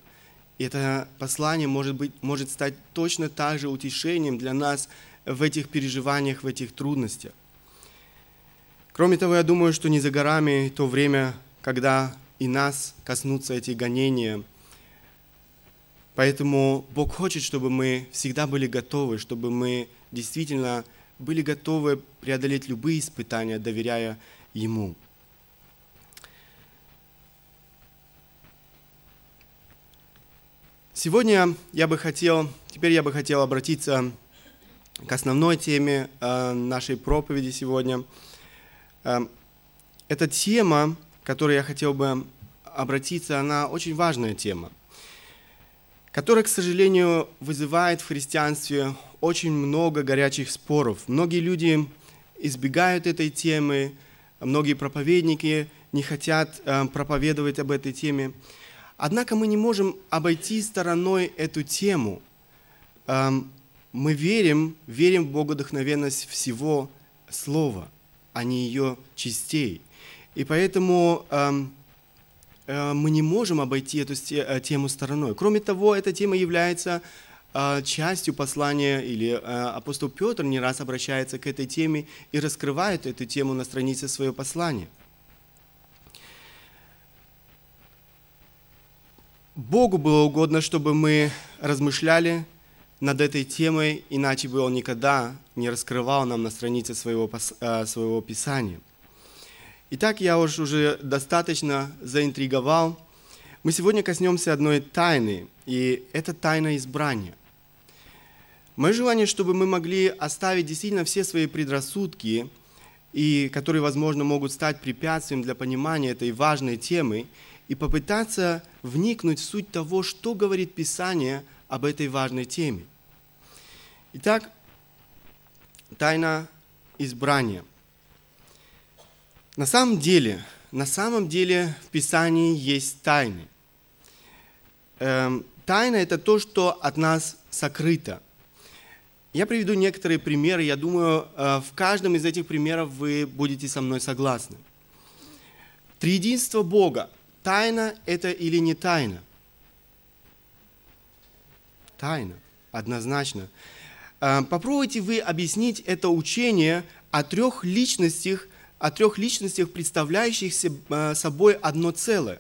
И 0.58 0.64
это 0.64 1.08
послание 1.18 1.66
может, 1.66 1.94
быть, 1.94 2.12
может 2.20 2.50
стать 2.50 2.75
точно 2.92 3.30
так 3.30 3.58
же 3.58 3.68
утешением 3.68 4.37
для 4.37 4.52
нас 4.52 4.90
в 5.25 5.42
этих 5.42 5.70
переживаниях, 5.70 6.42
в 6.42 6.46
этих 6.46 6.73
трудностях. 6.73 7.32
Кроме 8.92 9.16
того, 9.16 9.34
я 9.37 9.42
думаю, 9.42 9.73
что 9.73 9.88
не 9.88 9.99
за 9.99 10.11
горами 10.11 10.70
то 10.76 10.87
время, 10.87 11.34
когда 11.62 12.14
и 12.45 12.49
нас 12.49 12.95
коснутся 13.05 13.55
эти 13.55 13.73
гонения. 13.73 14.43
Поэтому 16.15 16.85
Бог 16.95 17.13
хочет, 17.13 17.43
чтобы 17.43 17.71
мы 17.71 18.09
всегда 18.13 18.47
были 18.47 18.67
готовы, 18.67 19.19
чтобы 19.19 19.51
мы 19.51 19.89
действительно 20.13 20.85
были 21.19 21.43
готовы 21.43 22.01
преодолеть 22.21 22.69
любые 22.69 23.01
испытания, 23.01 23.59
доверяя 23.59 24.19
Ему. 24.53 24.95
Сегодня 30.93 31.55
я 31.73 31.89
бы 31.89 31.99
хотел, 31.99 32.49
теперь 32.69 32.93
я 32.93 33.03
бы 33.03 33.13
хотел 33.13 33.43
обратиться 33.43 34.13
к 35.07 35.11
основной 35.11 35.57
теме 35.57 36.09
э, 36.21 36.53
нашей 36.53 36.97
проповеди 36.97 37.51
сегодня– 37.51 38.05
Эм, 39.05 39.29
эта 40.09 40.27
тема, 40.27 40.97
к 41.23 41.27
которой 41.27 41.57
я 41.57 41.63
хотел 41.63 41.93
бы 41.93 42.27
обратиться, 42.75 43.40
она 43.40 43.66
очень 43.66 43.95
важная 43.95 44.35
тема, 44.35 44.71
которая, 46.12 46.45
к 46.45 46.49
сожалению, 46.49 47.28
вызывает 47.40 48.00
в 48.00 48.07
христианстве 48.07 48.95
очень 49.21 49.52
много 49.52 50.02
горячих 50.02 50.50
споров. 50.50 51.04
Многие 51.07 51.40
люди 51.40 51.88
избегают 52.38 53.07
этой 53.07 53.31
темы, 53.31 53.95
многие 54.40 54.75
проповедники 54.75 55.69
не 55.93 56.02
хотят 56.02 56.61
э, 56.64 56.85
проповедовать 56.87 57.59
об 57.59 57.71
этой 57.71 57.93
теме. 57.93 58.33
Однако 58.97 59.37
мы 59.37 59.47
не 59.47 59.57
можем 59.57 59.97
обойти 60.11 60.61
стороной 60.62 61.33
эту 61.37 61.62
тему. 61.62 62.23
Эм, 63.07 63.50
мы 63.93 64.12
верим, 64.12 64.76
верим 64.87 65.25
в 65.25 65.31
богодухновенность 65.31 66.28
всего 66.28 66.90
Слова 67.31 67.88
а 68.35 68.45
не 68.45 68.66
ее 68.66 68.99
частей. 69.14 69.81
И 70.35 70.45
поэтому 70.45 71.25
э, 71.31 71.50
э, 71.50 71.64
мы 72.66 73.11
не 73.11 73.23
можем 73.23 73.61
обойти 73.61 73.99
эту 73.99 74.15
э, 74.30 74.60
тему 74.60 74.89
стороной. 74.89 75.34
Кроме 75.34 75.60
того, 75.60 75.95
эта 75.95 76.12
тема 76.12 76.36
является 76.36 77.02
э, 77.52 77.82
частью 77.82 78.34
послания, 78.34 79.00
или 79.00 79.32
э, 79.32 79.36
апостол 79.36 80.08
Петр 80.08 80.45
не 80.45 80.60
раз 80.60 80.80
обращается 80.80 81.39
к 81.39 81.47
этой 81.47 81.67
теме 81.67 82.06
и 82.32 82.41
раскрывает 82.41 83.06
эту 83.06 83.26
тему 83.26 83.52
на 83.54 83.65
странице 83.65 84.08
своего 84.08 84.32
послания. 84.32 84.89
Богу 89.54 89.99
было 89.99 90.23
угодно, 90.23 90.60
чтобы 90.60 90.95
мы 90.95 91.30
размышляли 91.60 92.45
над 93.00 93.21
этой 93.21 93.45
темой, 93.45 94.04
иначе 94.10 94.49
бы 94.49 94.60
он 94.60 94.75
никогда 94.75 95.36
не 95.54 95.71
раскрывал 95.71 96.26
нам 96.26 96.43
на 96.43 96.50
странице 96.50 96.95
своего, 96.95 97.30
э, 97.60 97.86
своего 97.86 98.21
Писания. 98.21 98.80
Итак, 99.90 100.20
я 100.23 100.38
уж 100.38 100.58
уже 100.58 100.99
достаточно 101.02 101.92
заинтриговал. 102.00 102.99
Мы 103.62 103.70
сегодня 103.70 104.02
коснемся 104.02 104.52
одной 104.52 104.80
тайны, 104.80 105.47
и 105.66 106.04
это 106.12 106.32
тайна 106.32 106.76
избрания. 106.76 107.34
Мое 108.76 108.94
желание, 108.94 109.26
чтобы 109.26 109.52
мы 109.52 109.66
могли 109.66 110.08
оставить 110.08 110.66
действительно 110.66 111.04
все 111.04 111.23
свои 111.23 111.47
предрассудки, 111.47 112.49
и 113.12 113.50
которые, 113.50 113.82
возможно, 113.82 114.25
могут 114.25 114.52
стать 114.52 114.80
препятствием 114.80 115.42
для 115.42 115.54
понимания 115.54 116.10
этой 116.10 116.32
важной 116.32 116.78
темы, 116.78 117.26
и 117.68 117.75
попытаться 117.75 118.62
вникнуть 118.82 119.38
в 119.38 119.44
суть 119.44 119.70
того, 119.70 120.02
что 120.02 120.34
говорит 120.34 120.75
Писание 120.75 121.44
об 121.68 121.84
этой 121.84 122.08
важной 122.08 122.47
теме. 122.47 122.84
Итак, 124.14 124.50
тайна 125.99 126.49
избрания. 126.99 127.64
На 129.56 129.67
самом 129.67 130.00
деле, 130.00 130.45
на 130.73 130.84
самом 130.84 131.28
деле 131.28 131.76
в 131.84 131.90
Писании 131.90 132.56
есть 132.56 133.02
тайны. 133.02 133.47
Эм, 134.99 135.45
тайна– 135.64 135.97
это 135.97 136.19
то, 136.19 136.40
что 136.40 136.73
от 136.82 136.97
нас 136.97 137.36
сокрыто. 137.50 138.21
Я 139.32 139.47
приведу 139.47 139.75
некоторые 139.75 140.19
примеры. 140.19 140.64
Я 140.64 140.75
думаю, 140.76 141.28
э, 141.36 141.60
в 141.60 141.73
каждом 141.75 142.17
из 142.17 142.25
этих 142.25 142.49
примеров 142.49 142.90
вы 142.90 143.26
будете 143.26 143.69
со 143.69 143.80
мной 143.80 144.00
согласны. 144.00 144.56
Триединство 146.00 146.62
Бога. 146.62 147.08
Тайна 147.45 147.95
это 148.06 148.32
или 148.32 148.58
не 148.58 148.75
тайна? 148.75 149.23
Тайна, 151.97 152.34
однозначно. 152.73 153.49
Э, 154.21 154.43
попробуйте 154.43 155.00
вы 155.00 155.21
объяснить 155.21 155.78
это 155.80 156.08
учение 156.08 156.84
о 157.12 157.23
трех 157.23 157.62
личностях, 157.62 158.49
о 158.84 158.90
трех 158.90 159.16
личностях, 159.16 159.70
представляющих 159.70 160.52
э, 160.90 161.14
собой 161.14 161.54
одно 161.54 161.90
целое. 161.90 162.38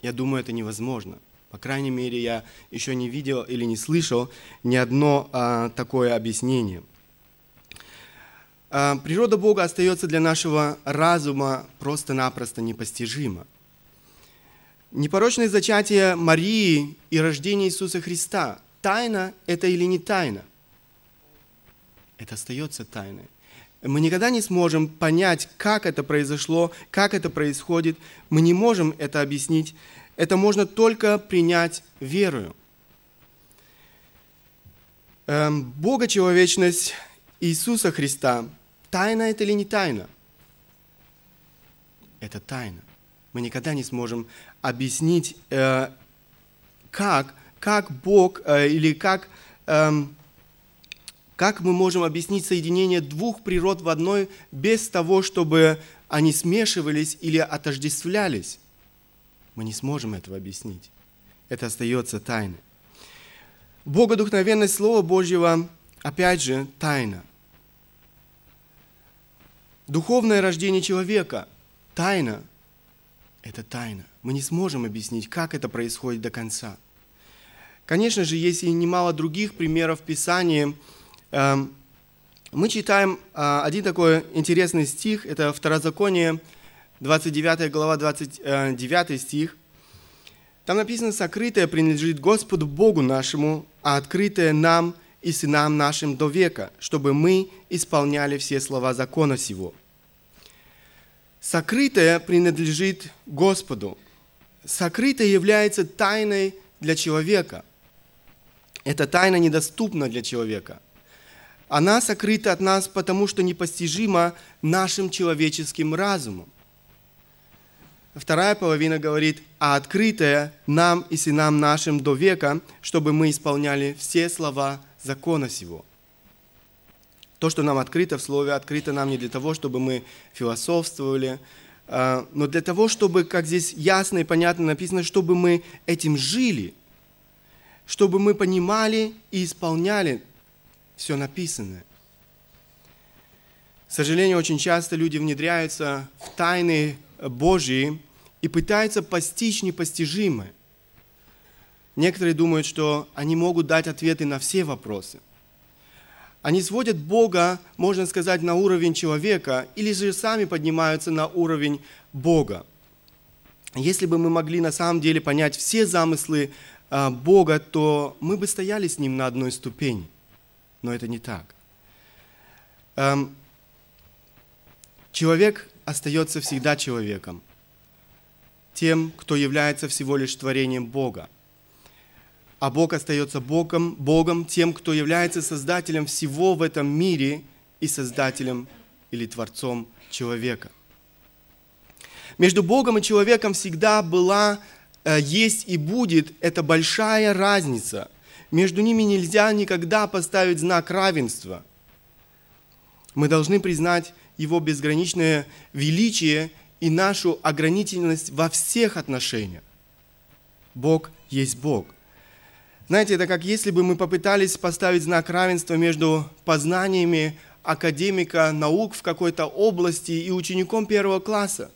Я 0.00 0.14
думаю, 0.14 0.40
это 0.40 0.52
невозможно. 0.52 1.18
По 1.50 1.58
крайней 1.58 1.90
мере, 1.90 2.18
я 2.18 2.42
еще 2.70 2.94
не 2.94 3.10
видел 3.10 3.42
или 3.42 3.66
не 3.66 3.76
слышал 3.76 4.30
ни 4.62 4.76
одно 4.76 5.28
а, 5.34 5.68
такое 5.68 6.16
объяснение. 6.16 6.82
А, 8.70 8.96
природа 8.96 9.36
Бога 9.36 9.64
остается 9.64 10.06
для 10.06 10.20
нашего 10.20 10.78
разума 10.84 11.66
просто-напросто 11.78 12.62
непостижима. 12.62 13.46
Непорочное 14.92 15.50
зачатие 15.50 16.16
Марии 16.16 16.96
и 17.10 17.20
рождение 17.20 17.68
Иисуса 17.68 18.00
Христа– 18.00 18.62
тайна 18.80 19.34
это 19.44 19.66
или 19.66 19.84
не 19.84 19.98
тайна? 19.98 20.42
Это 22.16 22.36
остается 22.36 22.86
тайной. 22.86 23.28
Мы 23.82 24.00
никогда 24.00 24.30
не 24.30 24.42
сможем 24.42 24.88
понять, 24.88 25.48
как 25.56 25.86
это 25.86 26.02
произошло, 26.02 26.70
как 26.90 27.14
это 27.14 27.30
происходит. 27.30 27.98
Мы 28.28 28.42
не 28.42 28.52
можем 28.52 28.94
это 28.98 29.22
объяснить. 29.22 29.74
Это 30.16 30.36
можно 30.36 30.66
только 30.66 31.18
принять 31.18 31.82
верою. 31.98 32.54
Эм, 35.26 35.70
Бога 35.72 36.08
человечность 36.08 36.94
Иисуса 37.40 37.90
Христа. 37.90 38.44
Тайна 38.90 39.22
это 39.22 39.44
или 39.44 39.52
не 39.52 39.64
тайна? 39.64 40.08
Это 42.20 42.40
тайна. 42.40 42.82
Мы 43.32 43.40
никогда 43.40 43.72
не 43.72 43.84
сможем 43.84 44.26
объяснить, 44.60 45.36
э, 45.48 45.88
как 46.90 47.34
как 47.60 47.90
Бог 47.90 48.40
э, 48.44 48.68
или 48.68 48.94
как, 48.94 49.28
эм, 49.66 50.16
как 51.40 51.62
мы 51.62 51.72
можем 51.72 52.02
объяснить 52.02 52.44
соединение 52.44 53.00
двух 53.00 53.42
природ 53.42 53.80
в 53.80 53.88
одной 53.88 54.28
без 54.52 54.90
того, 54.90 55.22
чтобы 55.22 55.80
они 56.06 56.34
смешивались 56.34 57.16
или 57.22 57.38
отождествлялись. 57.38 58.58
Мы 59.54 59.64
не 59.64 59.72
сможем 59.72 60.12
этого 60.12 60.36
объяснить. 60.36 60.90
Это 61.48 61.64
остается 61.68 62.20
тайной. 62.20 62.58
Богодухновенность 63.86 64.74
Слова 64.74 65.00
Божьего, 65.00 65.66
опять 66.02 66.42
же, 66.42 66.66
тайна. 66.78 67.24
Духовное 69.86 70.42
рождение 70.42 70.82
человека, 70.82 71.48
тайна, 71.94 72.42
это 73.40 73.62
тайна. 73.62 74.04
Мы 74.20 74.34
не 74.34 74.42
сможем 74.42 74.84
объяснить, 74.84 75.30
как 75.30 75.54
это 75.54 75.70
происходит 75.70 76.20
до 76.20 76.28
конца– 76.28 76.76
Конечно 77.90 78.22
же, 78.22 78.36
есть 78.36 78.62
и 78.62 78.70
немало 78.70 79.12
других 79.12 79.54
примеров 79.54 79.98
в 79.98 80.04
Писании, 80.04 80.76
мы 81.32 82.68
читаем 82.68 83.20
а, 83.32 83.62
один 83.64 83.84
такой 83.84 84.24
интересный 84.34 84.84
стих, 84.86 85.24
это 85.24 85.52
Второзаконие, 85.52 86.40
29 86.98 87.70
глава, 87.70 87.96
29 87.96 89.20
стих. 89.20 89.56
Там 90.66 90.76
написано, 90.76 91.12
сокрытое 91.12 91.66
принадлежит 91.66 92.20
Господу 92.20 92.66
Богу 92.66 93.02
нашему, 93.02 93.64
а 93.82 93.96
открытое 93.96 94.52
нам 94.52 94.94
и 95.22 95.32
сынам 95.32 95.76
нашим 95.76 96.16
до 96.16 96.28
века, 96.28 96.72
чтобы 96.78 97.14
мы 97.14 97.48
исполняли 97.68 98.36
все 98.38 98.60
слова 98.60 98.94
закона 98.94 99.36
сего. 99.36 99.72
Сокрытое 101.40 102.18
принадлежит 102.18 103.10
Господу. 103.26 103.96
Сокрытое 104.64 105.28
является 105.28 105.84
тайной 105.86 106.54
для 106.80 106.96
человека. 106.96 107.64
Эта 108.84 109.06
тайна 109.06 109.36
недоступна 109.36 110.08
для 110.08 110.22
человека. 110.22 110.80
Она 111.70 112.00
сокрыта 112.00 112.50
от 112.50 112.58
нас, 112.58 112.88
потому 112.88 113.28
что 113.28 113.44
непостижима 113.44 114.34
нашим 114.60 115.08
человеческим 115.08 115.94
разумом. 115.94 116.48
Вторая 118.12 118.56
половина 118.56 118.98
говорит, 118.98 119.40
а 119.60 119.76
открытое 119.76 120.52
нам 120.66 121.06
и 121.10 121.16
сынам 121.16 121.60
нашим 121.60 122.00
до 122.00 122.14
века, 122.14 122.60
чтобы 122.82 123.12
мы 123.12 123.30
исполняли 123.30 123.96
все 124.00 124.28
слова 124.28 124.80
закона 125.00 125.48
сего. 125.48 125.84
То, 127.38 127.50
что 127.50 127.62
нам 127.62 127.78
открыто 127.78 128.18
в 128.18 128.22
Слове, 128.22 128.54
открыто 128.54 128.92
нам 128.92 129.08
не 129.08 129.16
для 129.16 129.28
того, 129.28 129.54
чтобы 129.54 129.78
мы 129.78 130.02
философствовали, 130.32 131.38
а, 131.86 132.26
но 132.32 132.48
для 132.48 132.62
того, 132.62 132.88
чтобы, 132.88 133.22
как 133.22 133.46
здесь 133.46 133.74
ясно 133.74 134.18
и 134.18 134.24
понятно 134.24 134.66
написано, 134.66 135.04
чтобы 135.04 135.36
мы 135.36 135.62
этим 135.86 136.16
жили, 136.16 136.74
чтобы 137.86 138.18
мы 138.18 138.34
понимали 138.34 139.14
и 139.30 139.44
исполняли 139.44 140.24
все 141.00 141.16
написанное. 141.16 141.82
К 143.88 143.92
сожалению, 143.92 144.36
очень 144.36 144.58
часто 144.58 144.96
люди 144.96 145.16
внедряются 145.16 146.06
в 146.22 146.28
тайны 146.36 146.98
Божьи 147.18 147.98
и 148.42 148.48
пытаются 148.48 149.02
постичь 149.02 149.62
непостижимое. 149.62 150.52
Некоторые 151.96 152.34
думают, 152.34 152.66
что 152.66 153.08
они 153.14 153.34
могут 153.34 153.66
дать 153.66 153.86
ответы 153.86 154.26
на 154.26 154.38
все 154.38 154.62
вопросы. 154.62 155.20
Они 156.42 156.60
сводят 156.60 156.98
Бога, 156.98 157.58
можно 157.78 158.04
сказать, 158.04 158.42
на 158.42 158.54
уровень 158.54 158.92
человека, 158.92 159.68
или 159.76 159.94
же 159.94 160.12
сами 160.12 160.44
поднимаются 160.44 161.10
на 161.10 161.28
уровень 161.28 161.80
Бога. 162.12 162.66
Если 163.74 164.04
бы 164.04 164.18
мы 164.18 164.28
могли 164.28 164.60
на 164.60 164.70
самом 164.70 165.00
деле 165.00 165.22
понять 165.22 165.56
все 165.56 165.86
замыслы 165.86 166.50
а, 166.90 167.10
Бога, 167.10 167.58
то 167.58 168.18
мы 168.20 168.36
бы 168.36 168.46
стояли 168.46 168.86
с 168.86 168.98
Ним 168.98 169.16
на 169.16 169.26
одной 169.26 169.50
ступени. 169.50 170.06
Но 170.82 170.94
это 170.94 171.08
не 171.08 171.18
так. 171.18 171.54
Эм, 172.96 173.34
человек 175.12 175.68
остается 175.84 176.40
всегда 176.40 176.76
человеком, 176.76 177.42
тем, 178.74 179.12
кто 179.16 179.36
является 179.36 179.88
всего 179.88 180.16
лишь 180.16 180.34
творением 180.36 180.86
Бога. 180.86 181.28
А 182.58 182.70
Бог 182.70 182.92
остается 182.92 183.40
Богом, 183.40 183.94
Богом 183.94 184.44
тем, 184.44 184.72
кто 184.72 184.92
является 184.92 185.40
создателем 185.40 186.06
всего 186.06 186.54
в 186.54 186.62
этом 186.62 186.86
мире 186.86 187.42
и 187.80 187.88
создателем 187.88 188.68
или 189.10 189.26
творцом 189.26 189.88
человека. 190.10 190.70
Между 192.38 192.62
Богом 192.62 192.98
и 192.98 193.02
человеком 193.02 193.54
всегда 193.54 194.02
была, 194.02 194.60
э, 195.04 195.18
есть 195.20 195.68
и 195.68 195.76
будет 195.76 196.32
эта 196.40 196.62
большая 196.62 197.34
разница. 197.34 198.10
Между 198.50 198.82
ними 198.82 199.02
нельзя 199.02 199.52
никогда 199.52 200.06
поставить 200.06 200.58
знак 200.58 200.90
равенства. 200.90 201.62
Мы 203.14 203.28
должны 203.28 203.60
признать 203.60 204.12
его 204.36 204.58
безграничное 204.60 205.46
величие 205.72 206.50
и 206.80 206.90
нашу 206.90 207.38
ограниченность 207.42 208.30
во 208.30 208.48
всех 208.48 208.96
отношениях. 208.96 209.62
Бог 210.74 211.10
есть 211.28 211.58
Бог. 211.58 211.86
Знаете, 212.88 213.14
это 213.14 213.26
как 213.28 213.44
если 213.44 213.70
бы 213.70 213.84
мы 213.84 213.96
попытались 213.96 214.56
поставить 214.56 215.04
знак 215.04 215.30
равенства 215.30 215.74
между 215.74 216.28
познаниями 216.44 217.38
академика 217.62 218.50
наук 218.52 218.94
в 218.94 219.02
какой-то 219.02 219.46
области 219.46 220.12
и 220.12 220.30
учеником 220.30 220.86
первого 220.86 221.20
класса. 221.20 221.70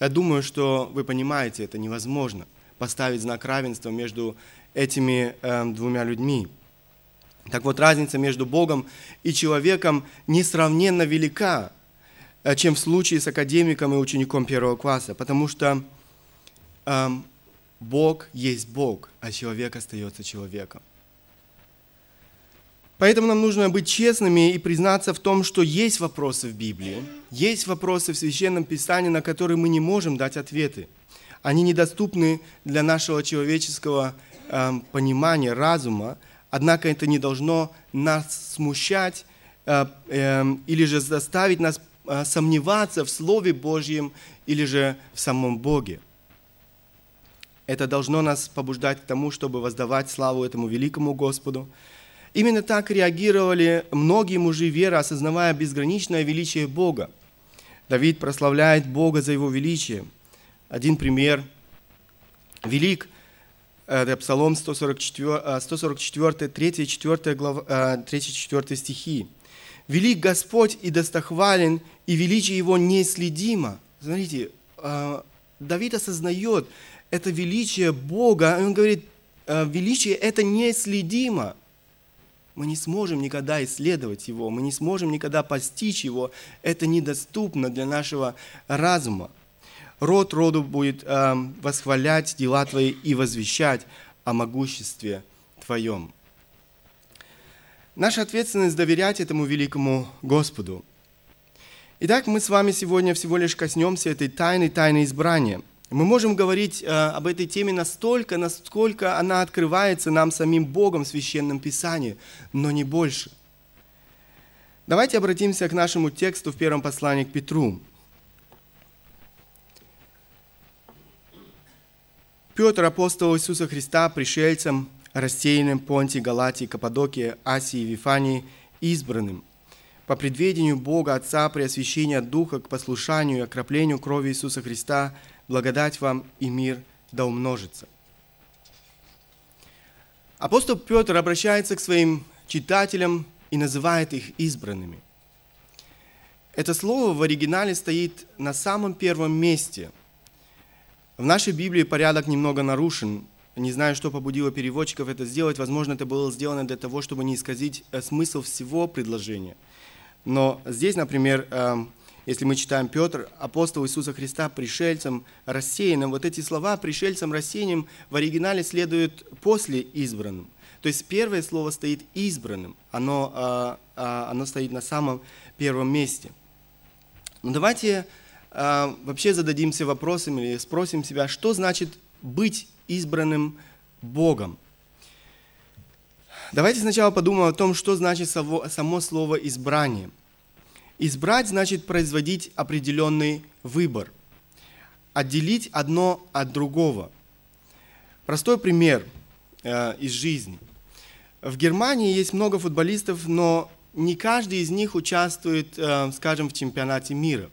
Я 0.00 0.08
думаю, 0.08 0.42
что 0.42 0.90
вы 0.92 1.04
понимаете, 1.04 1.64
это 1.64 1.78
невозможно 1.78 2.46
поставить 2.78 3.22
знак 3.22 3.44
равенства 3.44 3.90
между 3.90 4.36
этими 4.78 5.34
э, 5.42 5.64
двумя 5.64 6.04
людьми. 6.04 6.46
Так 7.50 7.64
вот, 7.64 7.80
разница 7.80 8.18
между 8.18 8.46
Богом 8.46 8.86
и 9.24 9.32
человеком 9.32 10.04
несравненно 10.26 11.02
велика, 11.02 11.72
э, 12.44 12.54
чем 12.54 12.74
в 12.74 12.78
случае 12.78 13.20
с 13.20 13.26
академиком 13.26 13.92
и 13.94 13.96
учеником 13.96 14.44
первого 14.44 14.76
класса, 14.76 15.14
потому 15.14 15.48
что 15.48 15.82
э, 16.86 17.08
Бог 17.80 18.28
есть 18.32 18.68
Бог, 18.68 19.10
а 19.20 19.32
человек 19.32 19.76
остается 19.76 20.22
человеком. 20.22 20.80
Поэтому 22.98 23.28
нам 23.28 23.40
нужно 23.40 23.70
быть 23.70 23.86
честными 23.86 24.52
и 24.52 24.58
признаться 24.58 25.14
в 25.14 25.18
том, 25.18 25.44
что 25.44 25.62
есть 25.62 26.00
вопросы 26.00 26.48
в 26.48 26.54
Библии, 26.54 27.02
есть 27.30 27.66
вопросы 27.66 28.12
в 28.12 28.18
Священном 28.18 28.64
Писании, 28.64 29.08
на 29.08 29.22
которые 29.22 29.56
мы 29.56 29.68
не 29.68 29.80
можем 29.80 30.16
дать 30.16 30.36
ответы. 30.36 30.88
Они 31.42 31.62
недоступны 31.62 32.40
для 32.64 32.82
нашего 32.82 33.22
человеческого 33.22 34.14
понимания, 34.92 35.52
разума, 35.52 36.18
однако 36.50 36.88
это 36.88 37.06
не 37.06 37.18
должно 37.18 37.72
нас 37.92 38.54
смущать 38.54 39.24
э, 39.66 39.86
э, 40.08 40.44
или 40.66 40.84
же 40.84 41.00
заставить 41.00 41.60
нас 41.60 41.80
э, 42.06 42.24
сомневаться 42.24 43.04
в 43.04 43.10
Слове 43.10 43.52
Божьем 43.52 44.12
или 44.46 44.64
же 44.64 44.96
в 45.12 45.20
самом 45.20 45.58
Боге. 45.58 46.00
Это 47.66 47.86
должно 47.86 48.22
нас 48.22 48.48
побуждать 48.48 48.98
к 48.98 49.04
тому, 49.04 49.30
чтобы 49.30 49.60
воздавать 49.60 50.10
славу 50.10 50.44
этому 50.44 50.68
великому 50.68 51.14
Господу, 51.14 51.68
Именно 52.34 52.62
так 52.62 52.90
реагировали 52.90 53.84
многие 53.90 54.36
мужи 54.36 54.68
веры, 54.68 54.96
осознавая 54.96 55.52
безграничное 55.54 56.22
величие 56.22 56.66
Бога. 56.66 57.10
Давид 57.88 58.18
прославляет 58.18 58.86
Бога 58.86 59.22
за 59.22 59.32
его 59.32 59.48
величие. 59.50 60.04
Один 60.68 60.96
пример. 60.96 61.42
Велик, 62.64 63.08
это 63.88 64.16
Псалом 64.16 64.54
144, 64.54 65.60
144 65.60 66.48
3, 66.48 66.86
4, 66.86 67.34
глава, 67.34 67.96
3, 67.96 68.20
4 68.20 68.76
стихи. 68.76 69.26
«Велик 69.88 70.20
Господь 70.20 70.76
и 70.82 70.90
достохвален, 70.90 71.80
и 72.06 72.14
величие 72.14 72.58
Его 72.58 72.76
неследимо». 72.76 73.80
Смотрите, 74.02 74.50
э, 74.76 75.22
Давид 75.58 75.94
осознает 75.94 76.66
это 77.10 77.30
величие 77.30 77.92
Бога, 77.92 78.58
и 78.60 78.64
он 78.64 78.74
говорит, 78.74 79.04
«Э, 79.46 79.64
величие 79.66 80.14
это 80.14 80.42
неследимо 80.42 81.56
мы 82.58 82.66
не 82.66 82.74
сможем 82.74 83.22
никогда 83.22 83.62
исследовать 83.64 84.26
его, 84.26 84.50
мы 84.50 84.62
не 84.62 84.72
сможем 84.72 85.12
никогда 85.12 85.44
постичь 85.44 86.04
его. 86.04 86.32
Это 86.62 86.88
недоступно 86.88 87.70
для 87.70 87.86
нашего 87.86 88.34
разума. 88.66 89.30
Род 90.00 90.32
роду 90.34 90.62
будет 90.62 91.02
э, 91.04 91.34
восхвалять 91.60 92.36
дела 92.36 92.64
Твои 92.64 92.90
и 92.90 93.14
возвещать 93.14 93.86
о 94.24 94.32
могуществе 94.32 95.22
Твоем. 95.64 96.12
Наша 97.96 98.22
ответственность 98.22 98.76
доверять 98.76 99.20
этому 99.20 99.44
великому 99.44 100.06
Господу. 100.22 100.84
Итак, 102.00 102.28
мы 102.28 102.40
с 102.40 102.48
вами 102.48 102.70
сегодня 102.70 103.12
всего 103.14 103.36
лишь 103.36 103.56
коснемся 103.56 104.10
этой 104.10 104.28
тайны, 104.28 104.68
тайны 104.68 105.04
избрания– 105.04 105.62
мы 105.90 106.04
можем 106.04 106.36
говорить 106.36 106.82
э, 106.82 106.86
об 106.86 107.26
этой 107.26 107.46
теме 107.46 107.72
настолько, 107.72 108.36
насколько 108.36 109.18
она 109.18 109.40
открывается 109.40 110.10
нам 110.10 110.30
самим 110.30 110.66
Богом 110.66 111.04
в 111.04 111.08
Священном 111.08 111.60
Писании, 111.60 112.18
но 112.52 112.70
не 112.70 112.84
больше. 112.84 113.30
Давайте 114.86 115.16
обратимся 115.16 115.66
к 115.66 115.72
нашему 115.72 116.10
тексту 116.10 116.52
в 116.52 116.56
первом 116.56 116.82
послании 116.82 117.24
к 117.24 117.32
Петру. 117.32 117.80
Петр, 122.58 122.82
апостол 122.82 123.36
Иисуса 123.36 123.68
Христа, 123.68 124.08
пришельцем, 124.08 124.88
рассеянным 125.12 125.78
Понтии, 125.78 126.18
Галатии, 126.18 126.64
Каппадокии, 126.64 127.36
Асии, 127.44 127.84
Вифании, 127.84 128.44
избранным, 128.80 129.44
по 130.08 130.16
предведению 130.16 130.76
Бога 130.76 131.14
Отца 131.14 131.48
при 131.50 131.62
освящении 131.62 132.18
Духа 132.18 132.58
к 132.58 132.68
послушанию 132.68 133.38
и 133.38 133.42
окроплению 133.42 134.00
крови 134.00 134.30
Иисуса 134.30 134.60
Христа– 134.60 135.14
благодать 135.46 136.00
вам 136.00 136.24
и 136.40 136.50
мир 136.50 136.82
да 137.12 137.26
умножится. 137.26 137.86
Апостол 140.38 140.74
Петр 140.74 141.16
обращается 141.16 141.76
к 141.76 141.80
своим 141.80 142.24
читателям 142.48 143.24
и 143.52 143.56
называет 143.56 144.12
их 144.12 144.30
избранными. 144.36 144.98
Это 146.56 146.74
слово 146.74 147.14
в 147.14 147.22
оригинале 147.22 147.76
стоит 147.76 148.26
на 148.36 148.52
самом 148.52 148.94
первом 148.94 149.30
месте. 149.30 149.92
В 151.18 151.24
нашей 151.24 151.52
Библии 151.52 151.82
порядок 151.82 152.28
немного 152.28 152.62
нарушен. 152.62 153.26
Не 153.56 153.72
знаю, 153.72 153.96
что 153.96 154.12
побудило 154.12 154.52
переводчиков 154.52 155.08
это 155.08 155.24
сделать. 155.24 155.58
Возможно, 155.58 155.94
это 155.94 156.06
было 156.06 156.30
сделано 156.30 156.64
для 156.64 156.76
того, 156.76 157.02
чтобы 157.02 157.24
не 157.24 157.34
исказить 157.34 157.82
э, 157.90 158.00
смысл 158.00 158.40
всего 158.40 158.86
предложения. 158.86 159.56
Но 160.24 160.62
здесь, 160.64 160.94
например, 160.94 161.48
эм, 161.50 161.90
если 162.24 162.44
мы 162.44 162.54
читаем 162.54 162.86
Петр, 162.86 163.28
апостол 163.40 163.84
Иисуса 163.84 164.12
Христа, 164.12 164.48
пришельцам, 164.48 165.24
рассеянным, 165.44 166.12
вот 166.12 166.24
эти 166.24 166.40
слова 166.40 166.76
пришельцам, 166.76 167.32
рассеянным 167.32 167.88
в 168.10 168.14
оригинале 168.14 168.62
следуют 168.62 169.24
после 169.40 169.80
избранным. 169.80 170.48
То 170.82 170.86
есть 170.86 171.04
первое 171.06 171.42
слово 171.42 171.70
стоит 171.70 172.02
избранным, 172.14 172.76
оно, 172.92 173.32
а, 173.34 173.80
а, 173.96 174.30
оно 174.30 174.46
стоит 174.46 174.70
на 174.70 174.80
самом 174.80 175.20
первом 175.56 175.92
месте. 175.92 176.30
Но 177.42 177.50
давайте 177.50 178.06
а, 178.60 178.96
вообще 179.04 179.32
зададимся 179.34 179.86
вопросом 179.86 180.40
или 180.40 180.56
спросим 180.58 181.04
себя, 181.04 181.28
что 181.28 181.54
значит 181.54 181.96
быть 182.22 182.66
избранным 182.88 183.56
Богом? 184.02 184.58
Давайте 186.52 186.80
сначала 186.80 187.12
подумаем 187.12 187.50
о 187.50 187.52
том, 187.52 187.72
что 187.72 187.94
значит 187.94 188.28
само 188.28 189.00
слово 189.00 189.36
«избрание». 189.36 190.10
Избрать 190.98 191.46
значит 191.46 191.86
производить 191.86 192.50
определенный 192.56 193.44
выбор, 193.62 194.10
отделить 195.12 195.68
одно 195.70 196.20
от 196.32 196.50
другого. 196.50 197.12
Простой 198.26 198.58
пример 198.58 199.04
э, 199.62 199.94
из 200.00 200.10
жизни. 200.10 200.58
В 201.42 201.56
Германии 201.56 202.12
есть 202.12 202.32
много 202.32 202.58
футболистов, 202.58 203.28
но 203.28 203.70
не 203.94 204.16
каждый 204.16 204.58
из 204.58 204.70
них 204.70 204.96
участвует, 204.96 205.78
э, 205.78 206.10
скажем, 206.10 206.48
в 206.48 206.52
чемпионате 206.52 207.14
мира. 207.14 207.48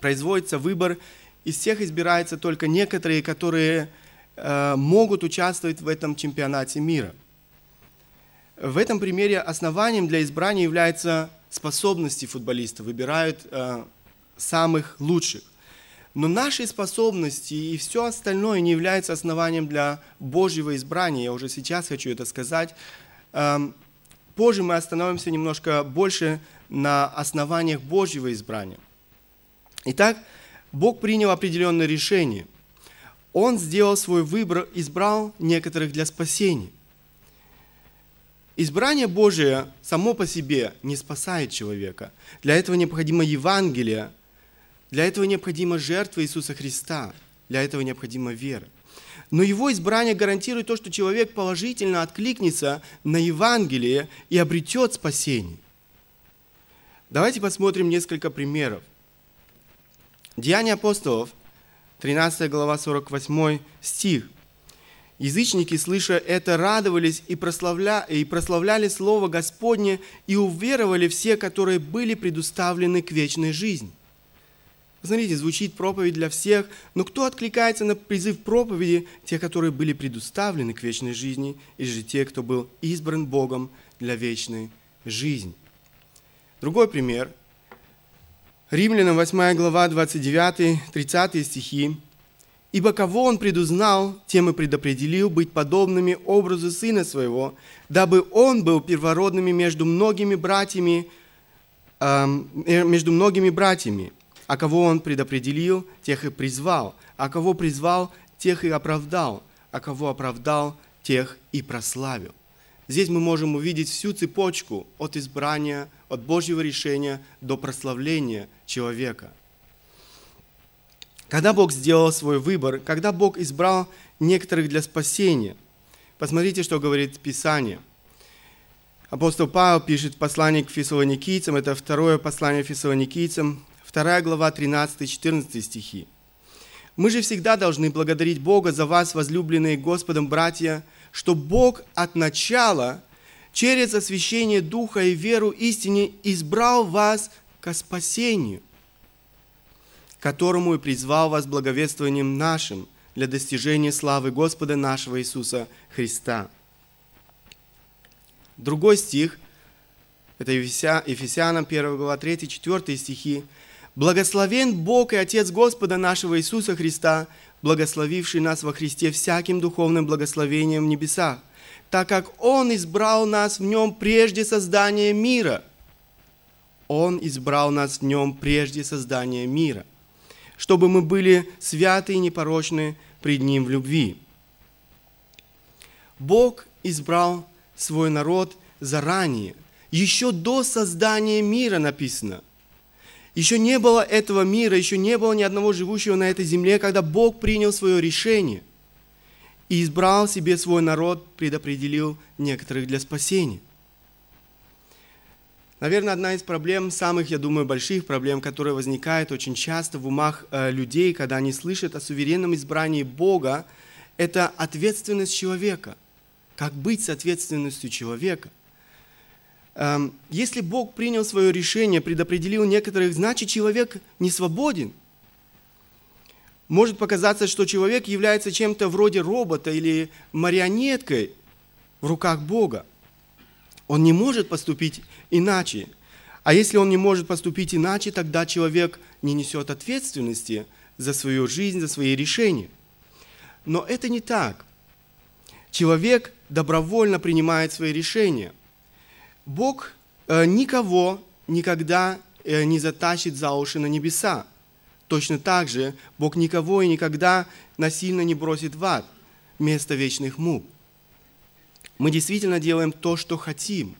Производится 0.00 0.58
выбор, 0.58 0.98
из 1.44 1.58
всех 1.58 1.80
избираются 1.80 2.36
только 2.36 2.66
некоторые, 2.66 3.22
которые 3.22 3.88
э, 4.36 4.74
могут 4.76 5.22
участвовать 5.22 5.80
в 5.80 5.88
этом 5.88 6.14
чемпионате 6.14 6.80
мира. 6.80 7.14
В 8.56 8.78
этом 8.78 9.00
примере 9.00 9.40
основанием 9.40 10.06
для 10.06 10.22
избрания 10.22 10.62
является 10.62 11.28
способности 11.50 12.26
футболиста, 12.26 12.82
выбирают 12.82 13.40
э, 13.50 13.84
самых 14.36 14.96
лучших. 14.98 15.42
Но 16.14 16.28
наши 16.28 16.66
способности 16.66 17.54
и 17.54 17.76
все 17.76 18.04
остальное 18.04 18.60
не 18.60 18.70
является 18.70 19.12
основанием 19.12 19.66
для 19.66 20.00
Божьего 20.20 20.76
избрания. 20.76 21.24
Я 21.24 21.32
уже 21.32 21.48
сейчас 21.48 21.88
хочу 21.88 22.10
это 22.10 22.24
сказать. 22.24 22.74
Э, 23.32 23.58
позже 24.36 24.62
мы 24.62 24.76
остановимся 24.76 25.30
немножко 25.30 25.82
больше 25.82 26.40
на 26.68 27.06
основаниях 27.06 27.80
Божьего 27.80 28.32
избрания. 28.32 28.78
Итак, 29.84 30.18
Бог 30.72 31.00
принял 31.00 31.30
определенное 31.30 31.86
решение. 31.86 32.46
Он 33.32 33.58
сделал 33.58 33.96
свой 33.96 34.22
выбор, 34.22 34.68
избрал 34.74 35.34
некоторых 35.38 35.92
для 35.92 36.06
спасения– 36.06 36.68
Избрание 38.56 39.08
Божие 39.08 39.66
само 39.82 40.14
по 40.14 40.26
себе 40.28 40.74
не 40.84 40.94
спасает 40.94 41.50
человека. 41.50 42.12
Для 42.42 42.54
этого 42.54 42.76
необходимо 42.76 43.24
Евангелие, 43.24 44.10
для 44.92 45.06
этого 45.06 45.24
необходима 45.24 45.78
жертва 45.78 46.22
Иисуса 46.22 46.54
Христа, 46.54 47.12
для 47.48 47.64
этого 47.64 47.80
необходима 47.80 48.32
вера. 48.32 48.68
Но 49.32 49.42
его 49.42 49.72
избрание 49.72 50.14
гарантирует 50.14 50.68
то, 50.68 50.76
что 50.76 50.92
человек 50.92 51.34
положительно 51.34 52.02
откликнется 52.02 52.80
на 53.02 53.16
Евангелие 53.16 54.08
и 54.30 54.38
обретет 54.38 54.94
спасение. 54.94 55.56
Давайте 57.10 57.40
посмотрим 57.40 57.88
несколько 57.88 58.30
примеров. 58.30 58.84
Деяния 60.36 60.72
апостолов, 60.72 61.30
13 62.00 62.50
глава, 62.50 62.76
48 62.76 63.60
стих. 63.80 64.28
Язычники, 65.18 65.76
слыша 65.76 66.14
это, 66.14 66.56
радовались 66.56 67.22
и, 67.28 67.36
прославля... 67.36 68.00
и 68.00 68.24
прославляли 68.24 68.88
Слово 68.88 69.28
Господне, 69.28 70.00
и 70.26 70.34
уверовали 70.34 71.06
все, 71.06 71.36
которые 71.36 71.78
были 71.78 72.14
предуставлены 72.14 73.00
к 73.00 73.12
вечной 73.12 73.52
жизни. 73.52 73.92
Смотрите, 75.04 75.36
звучит 75.36 75.74
проповедь 75.74 76.14
для 76.14 76.28
всех, 76.30 76.66
но 76.94 77.04
кто 77.04 77.26
откликается 77.26 77.84
на 77.84 77.94
призыв 77.94 78.40
проповеди? 78.40 79.06
Те, 79.24 79.38
которые 79.38 79.70
были 79.70 79.92
предуставлены 79.92 80.72
к 80.72 80.82
вечной 80.82 81.12
жизни, 81.12 81.56
или 81.78 81.86
же 81.86 82.02
те, 82.02 82.24
кто 82.24 82.42
был 82.42 82.68
избран 82.80 83.26
Богом 83.26 83.70
для 84.00 84.16
вечной 84.16 84.70
жизни. 85.04 85.54
Другой 86.60 86.88
пример. 86.88 87.30
Римлянам 88.74 89.14
8 89.14 89.54
глава 89.54 89.86
29-30 89.86 91.44
стихи. 91.44 91.96
Ибо 92.72 92.92
кого 92.92 93.22
он 93.22 93.38
предузнал, 93.38 94.18
тем 94.26 94.50
и 94.50 94.52
предопределил 94.52 95.30
быть 95.30 95.52
подобными 95.52 96.18
образу 96.26 96.72
Сына 96.72 97.04
Своего, 97.04 97.54
дабы 97.88 98.26
он 98.32 98.64
был 98.64 98.80
первородными 98.80 99.52
между 99.52 99.84
многими 99.84 100.34
братьями, 100.34 101.06
э, 102.00 102.26
между 102.66 103.12
многими 103.12 103.48
братьями. 103.48 104.12
А 104.48 104.56
кого 104.56 104.82
он 104.82 104.98
предопределил, 104.98 105.86
тех 106.02 106.24
и 106.24 106.30
призвал. 106.30 106.96
А 107.16 107.28
кого 107.28 107.54
призвал, 107.54 108.12
тех 108.38 108.64
и 108.64 108.70
оправдал. 108.70 109.44
А 109.70 109.78
кого 109.78 110.08
оправдал, 110.08 110.76
тех 111.04 111.38
и 111.52 111.62
прославил. 111.62 112.32
Здесь 112.88 113.08
мы 113.08 113.20
можем 113.20 113.54
увидеть 113.54 113.88
всю 113.88 114.12
цепочку 114.12 114.88
от 114.98 115.16
избрания, 115.16 115.88
от 116.14 116.22
Божьего 116.22 116.60
решения 116.60 117.20
до 117.40 117.56
прославления 117.56 118.48
человека– 118.66 119.32
когда 121.34 121.52
Бог 121.52 121.72
сделал 121.72 122.12
свой 122.12 122.38
выбор, 122.38 122.78
когда 122.78 123.10
Бог 123.10 123.38
избрал 123.38 123.88
некоторых 124.20 124.68
для 124.68 124.80
спасения. 124.82 125.56
Посмотрите, 126.16 126.62
что 126.62 126.78
говорит 126.78 127.18
Писание. 127.18 127.80
Апостол 129.10 129.48
Павел 129.48 129.80
пишет 129.80 130.16
послание 130.16 130.64
к 130.64 130.70
фессалоникийцам, 130.70 131.56
это 131.56 131.74
второе 131.74 132.18
послание 132.18 132.62
фессалоникийцам, 132.62 133.64
2 133.92 134.20
глава 134.22 134.48
13-14 134.50 135.60
стихи. 135.60 136.06
«Мы 136.94 137.10
же 137.10 137.20
всегда 137.20 137.56
должны 137.56 137.90
благодарить 137.90 138.40
Бога 138.40 138.70
за 138.70 138.86
вас, 138.86 139.14
возлюбленные 139.16 139.76
Господом 139.76 140.28
братья, 140.28 140.84
что 141.10 141.34
Бог 141.34 141.82
от 141.96 142.14
начала 142.14 143.02
через 143.54 143.94
освящение 143.94 144.60
Духа 144.60 145.02
и 145.02 145.14
веру 145.14 145.48
истине 145.48 146.10
избрал 146.22 146.84
вас 146.84 147.30
ко 147.62 147.72
спасению– 147.72 148.60
которому 150.24 150.74
и 150.74 150.78
призвал 150.78 151.28
вас 151.28 151.46
благовествованием 151.46 152.38
нашим 152.38 152.88
для 153.14 153.26
достижения 153.26 153.92
славы 153.92 154.30
Господа 154.30 154.74
нашего 154.74 155.20
Иисуса 155.20 155.68
Христа. 155.94 156.48
Другой 158.56 158.96
стих, 158.96 159.38
это 160.38 160.52
Ефесянам 160.52 161.66
1 161.68 161.96
глава 161.98 162.16
3-4 162.16 162.96
стихи. 162.96 163.44
«Благословен 163.96 164.74
Бог 164.74 165.12
и 165.12 165.16
Отец 165.16 165.50
Господа 165.50 165.98
нашего 165.98 166.38
Иисуса 166.38 166.74
Христа, 166.74 167.26
благословивший 167.60 168.40
нас 168.40 168.62
во 168.62 168.72
Христе 168.72 169.10
всяким 169.10 169.60
духовным 169.60 170.06
благословением 170.06 170.86
в 170.86 170.88
небесах, 170.88 171.40
так 171.94 172.08
как 172.08 172.42
Он 172.42 172.74
избрал 172.74 173.24
нас 173.24 173.60
в 173.60 173.62
Нем 173.62 173.94
прежде 173.94 174.44
создания 174.44 175.12
мира». 175.12 175.62
Он 176.88 177.20
избрал 177.22 177.70
нас 177.70 177.98
в 177.98 178.02
Нем 178.02 178.34
прежде 178.34 178.82
создания 178.82 179.46
мира– 179.46 179.86
чтобы 180.56 180.88
мы 180.88 181.02
были 181.02 181.48
святы 181.60 182.14
и 182.14 182.18
непорочны 182.18 182.96
пред 183.22 183.42
Ним 183.42 183.64
в 183.64 183.70
любви. 183.70 184.16
Бог 186.18 186.66
избрал 186.82 187.46
свой 187.76 188.10
народ 188.10 188.56
заранее, 188.80 189.54
еще 189.92 190.32
до 190.32 190.64
создания 190.64 191.42
мира 191.42 191.78
написано. 191.78 192.42
Еще 193.36 193.56
не 193.56 193.78
было 193.78 194.00
этого 194.00 194.42
мира, 194.42 194.76
еще 194.76 194.98
не 194.98 195.16
было 195.16 195.32
ни 195.32 195.44
одного 195.44 195.72
живущего 195.72 196.16
на 196.16 196.28
этой 196.28 196.44
земле, 196.44 196.80
когда 196.80 197.02
Бог 197.02 197.38
принял 197.38 197.72
свое 197.72 198.00
решение 198.00 198.64
и 199.68 199.82
избрал 199.82 200.28
себе 200.28 200.56
свой 200.56 200.82
народ, 200.82 201.26
предопределил 201.36 202.18
некоторых 202.38 202.86
для 202.86 203.00
спасения– 203.00 203.60
Наверное, 205.84 206.14
одна 206.14 206.32
из 206.32 206.42
проблем, 206.42 206.90
самых, 206.90 207.28
я 207.28 207.36
думаю, 207.36 207.66
больших 207.66 208.06
проблем, 208.06 208.40
которая 208.40 208.72
возникает 208.72 209.30
очень 209.32 209.54
часто 209.54 209.98
в 209.98 210.06
умах 210.06 210.46
э, 210.50 210.70
людей, 210.70 211.12
когда 211.12 211.36
они 211.36 211.52
слышат 211.52 211.94
о 211.94 212.00
суверенном 212.00 212.54
избрании 212.54 213.02
Бога, 213.02 213.66
это 214.16 214.46
ответственность 214.56 215.34
человека. 215.34 215.94
Как 216.56 216.72
быть 216.72 217.04
с 217.04 217.10
ответственностью 217.10 217.90
человека? 217.90 218.48
Эм, 219.74 220.14
если 220.30 220.62
Бог 220.62 220.94
принял 220.94 221.22
свое 221.22 221.52
решение, 221.52 222.00
предопределил 222.00 222.64
некоторых, 222.64 223.12
значит 223.12 223.50
человек 223.50 223.98
не 224.18 224.30
свободен. 224.30 224.90
Может 226.74 226.98
показаться, 226.98 227.46
что 227.46 227.66
человек 227.66 228.08
является 228.08 228.50
чем-то 228.50 228.88
вроде 228.88 229.20
робота 229.20 229.70
или 229.70 230.10
марионеткой 230.32 231.30
в 232.00 232.08
руках 232.08 232.40
Бога. 232.40 232.84
Он 233.86 234.02
не 234.02 234.12
может 234.12 234.48
поступить 234.48 235.00
иначе. 235.30 235.86
А 236.42 236.52
если 236.52 236.76
он 236.76 236.88
не 236.88 236.96
может 236.96 237.28
поступить 237.28 237.76
иначе, 237.76 238.10
тогда 238.10 238.44
человек 238.44 238.98
не 239.22 239.34
несет 239.34 239.70
ответственности 239.70 240.66
за 240.98 241.14
свою 241.14 241.46
жизнь, 241.46 241.78
за 241.78 241.86
свои 241.86 242.16
решения. 242.16 242.68
Но 243.66 243.84
это 243.88 244.08
не 244.08 244.18
так. 244.18 244.64
Человек 245.70 246.32
добровольно 246.48 247.20
принимает 247.20 247.72
свои 247.72 247.92
решения. 247.92 248.52
Бог 249.46 249.92
э, 250.26 250.44
никого 250.44 251.22
никогда 251.46 252.18
э, 252.42 252.64
не 252.64 252.80
затащит 252.80 253.36
за 253.36 253.52
уши 253.52 253.78
на 253.78 253.86
небеса. 253.86 254.44
Точно 255.08 255.38
так 255.38 255.68
же 255.68 255.94
Бог 256.18 256.36
никого 256.36 256.82
и 256.82 256.88
никогда 256.88 257.46
насильно 257.76 258.22
не 258.22 258.34
бросит 258.34 258.74
в 258.74 258.84
ад, 258.84 259.04
место 259.58 259.94
вечных 259.94 260.38
мук. 260.38 260.64
Мы 261.98 262.10
действительно 262.10 262.58
делаем 262.58 262.92
то, 262.92 263.16
что 263.16 263.36
хотим. 263.36 263.96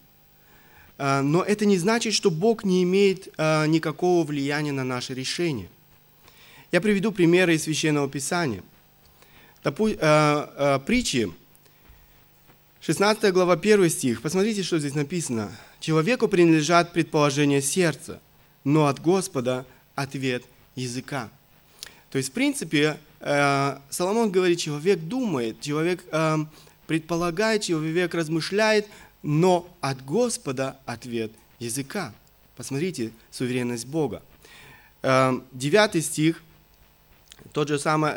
Э, 0.97 1.21
но 1.21 1.43
это 1.43 1.65
не 1.65 1.77
значит, 1.77 2.13
что 2.13 2.31
Бог 2.31 2.63
не 2.63 2.83
имеет 2.83 3.29
э, 3.37 3.67
никакого 3.67 4.25
влияния 4.25 4.71
на 4.71 4.83
наши 4.83 5.13
решения. 5.13 5.69
Я 6.71 6.81
приведу 6.81 7.11
примеры 7.11 7.55
из 7.55 7.63
Священного 7.63 8.09
Писания. 8.09 8.63
Э, 9.63 10.79
притчи, 10.85 11.31
16 12.81 13.31
глава, 13.33 13.53
1 13.53 13.89
стих. 13.89 14.21
Посмотрите, 14.21 14.63
что 14.63 14.77
здесь 14.79 14.93
написано. 14.93 15.51
«Человеку 15.79 16.27
принадлежат 16.27 16.93
предположения 16.93 17.61
сердца, 17.61 18.21
но 18.63 18.87
от 18.87 18.99
Господа 18.99 19.65
ответ 19.95 20.43
языка». 20.75 21.29
То 22.15 22.17
есть, 22.17 22.29
в 22.29 22.31
принципе, 22.31 22.97
э, 23.19 23.77
Соломон 23.89 24.31
говорит, 24.31 24.57
человек 24.57 24.99
думает, 24.99 25.59
человек 25.59 26.01
э, 26.13 26.37
предполагает, 26.87 27.63
человек 27.63 28.13
размышляет, 28.13 28.87
но 29.21 29.67
от 29.81 30.05
Господа 30.05 30.79
ответ 30.85 31.33
языка. 31.59 32.13
Посмотрите, 32.55 33.11
суверенность 33.31 33.85
Бога. 33.85 34.21
Э, 35.01 35.33
девятый 35.51 36.01
стих, 36.01 36.41
тот 37.51 37.67
же 37.67 37.79
самый, 37.79 38.13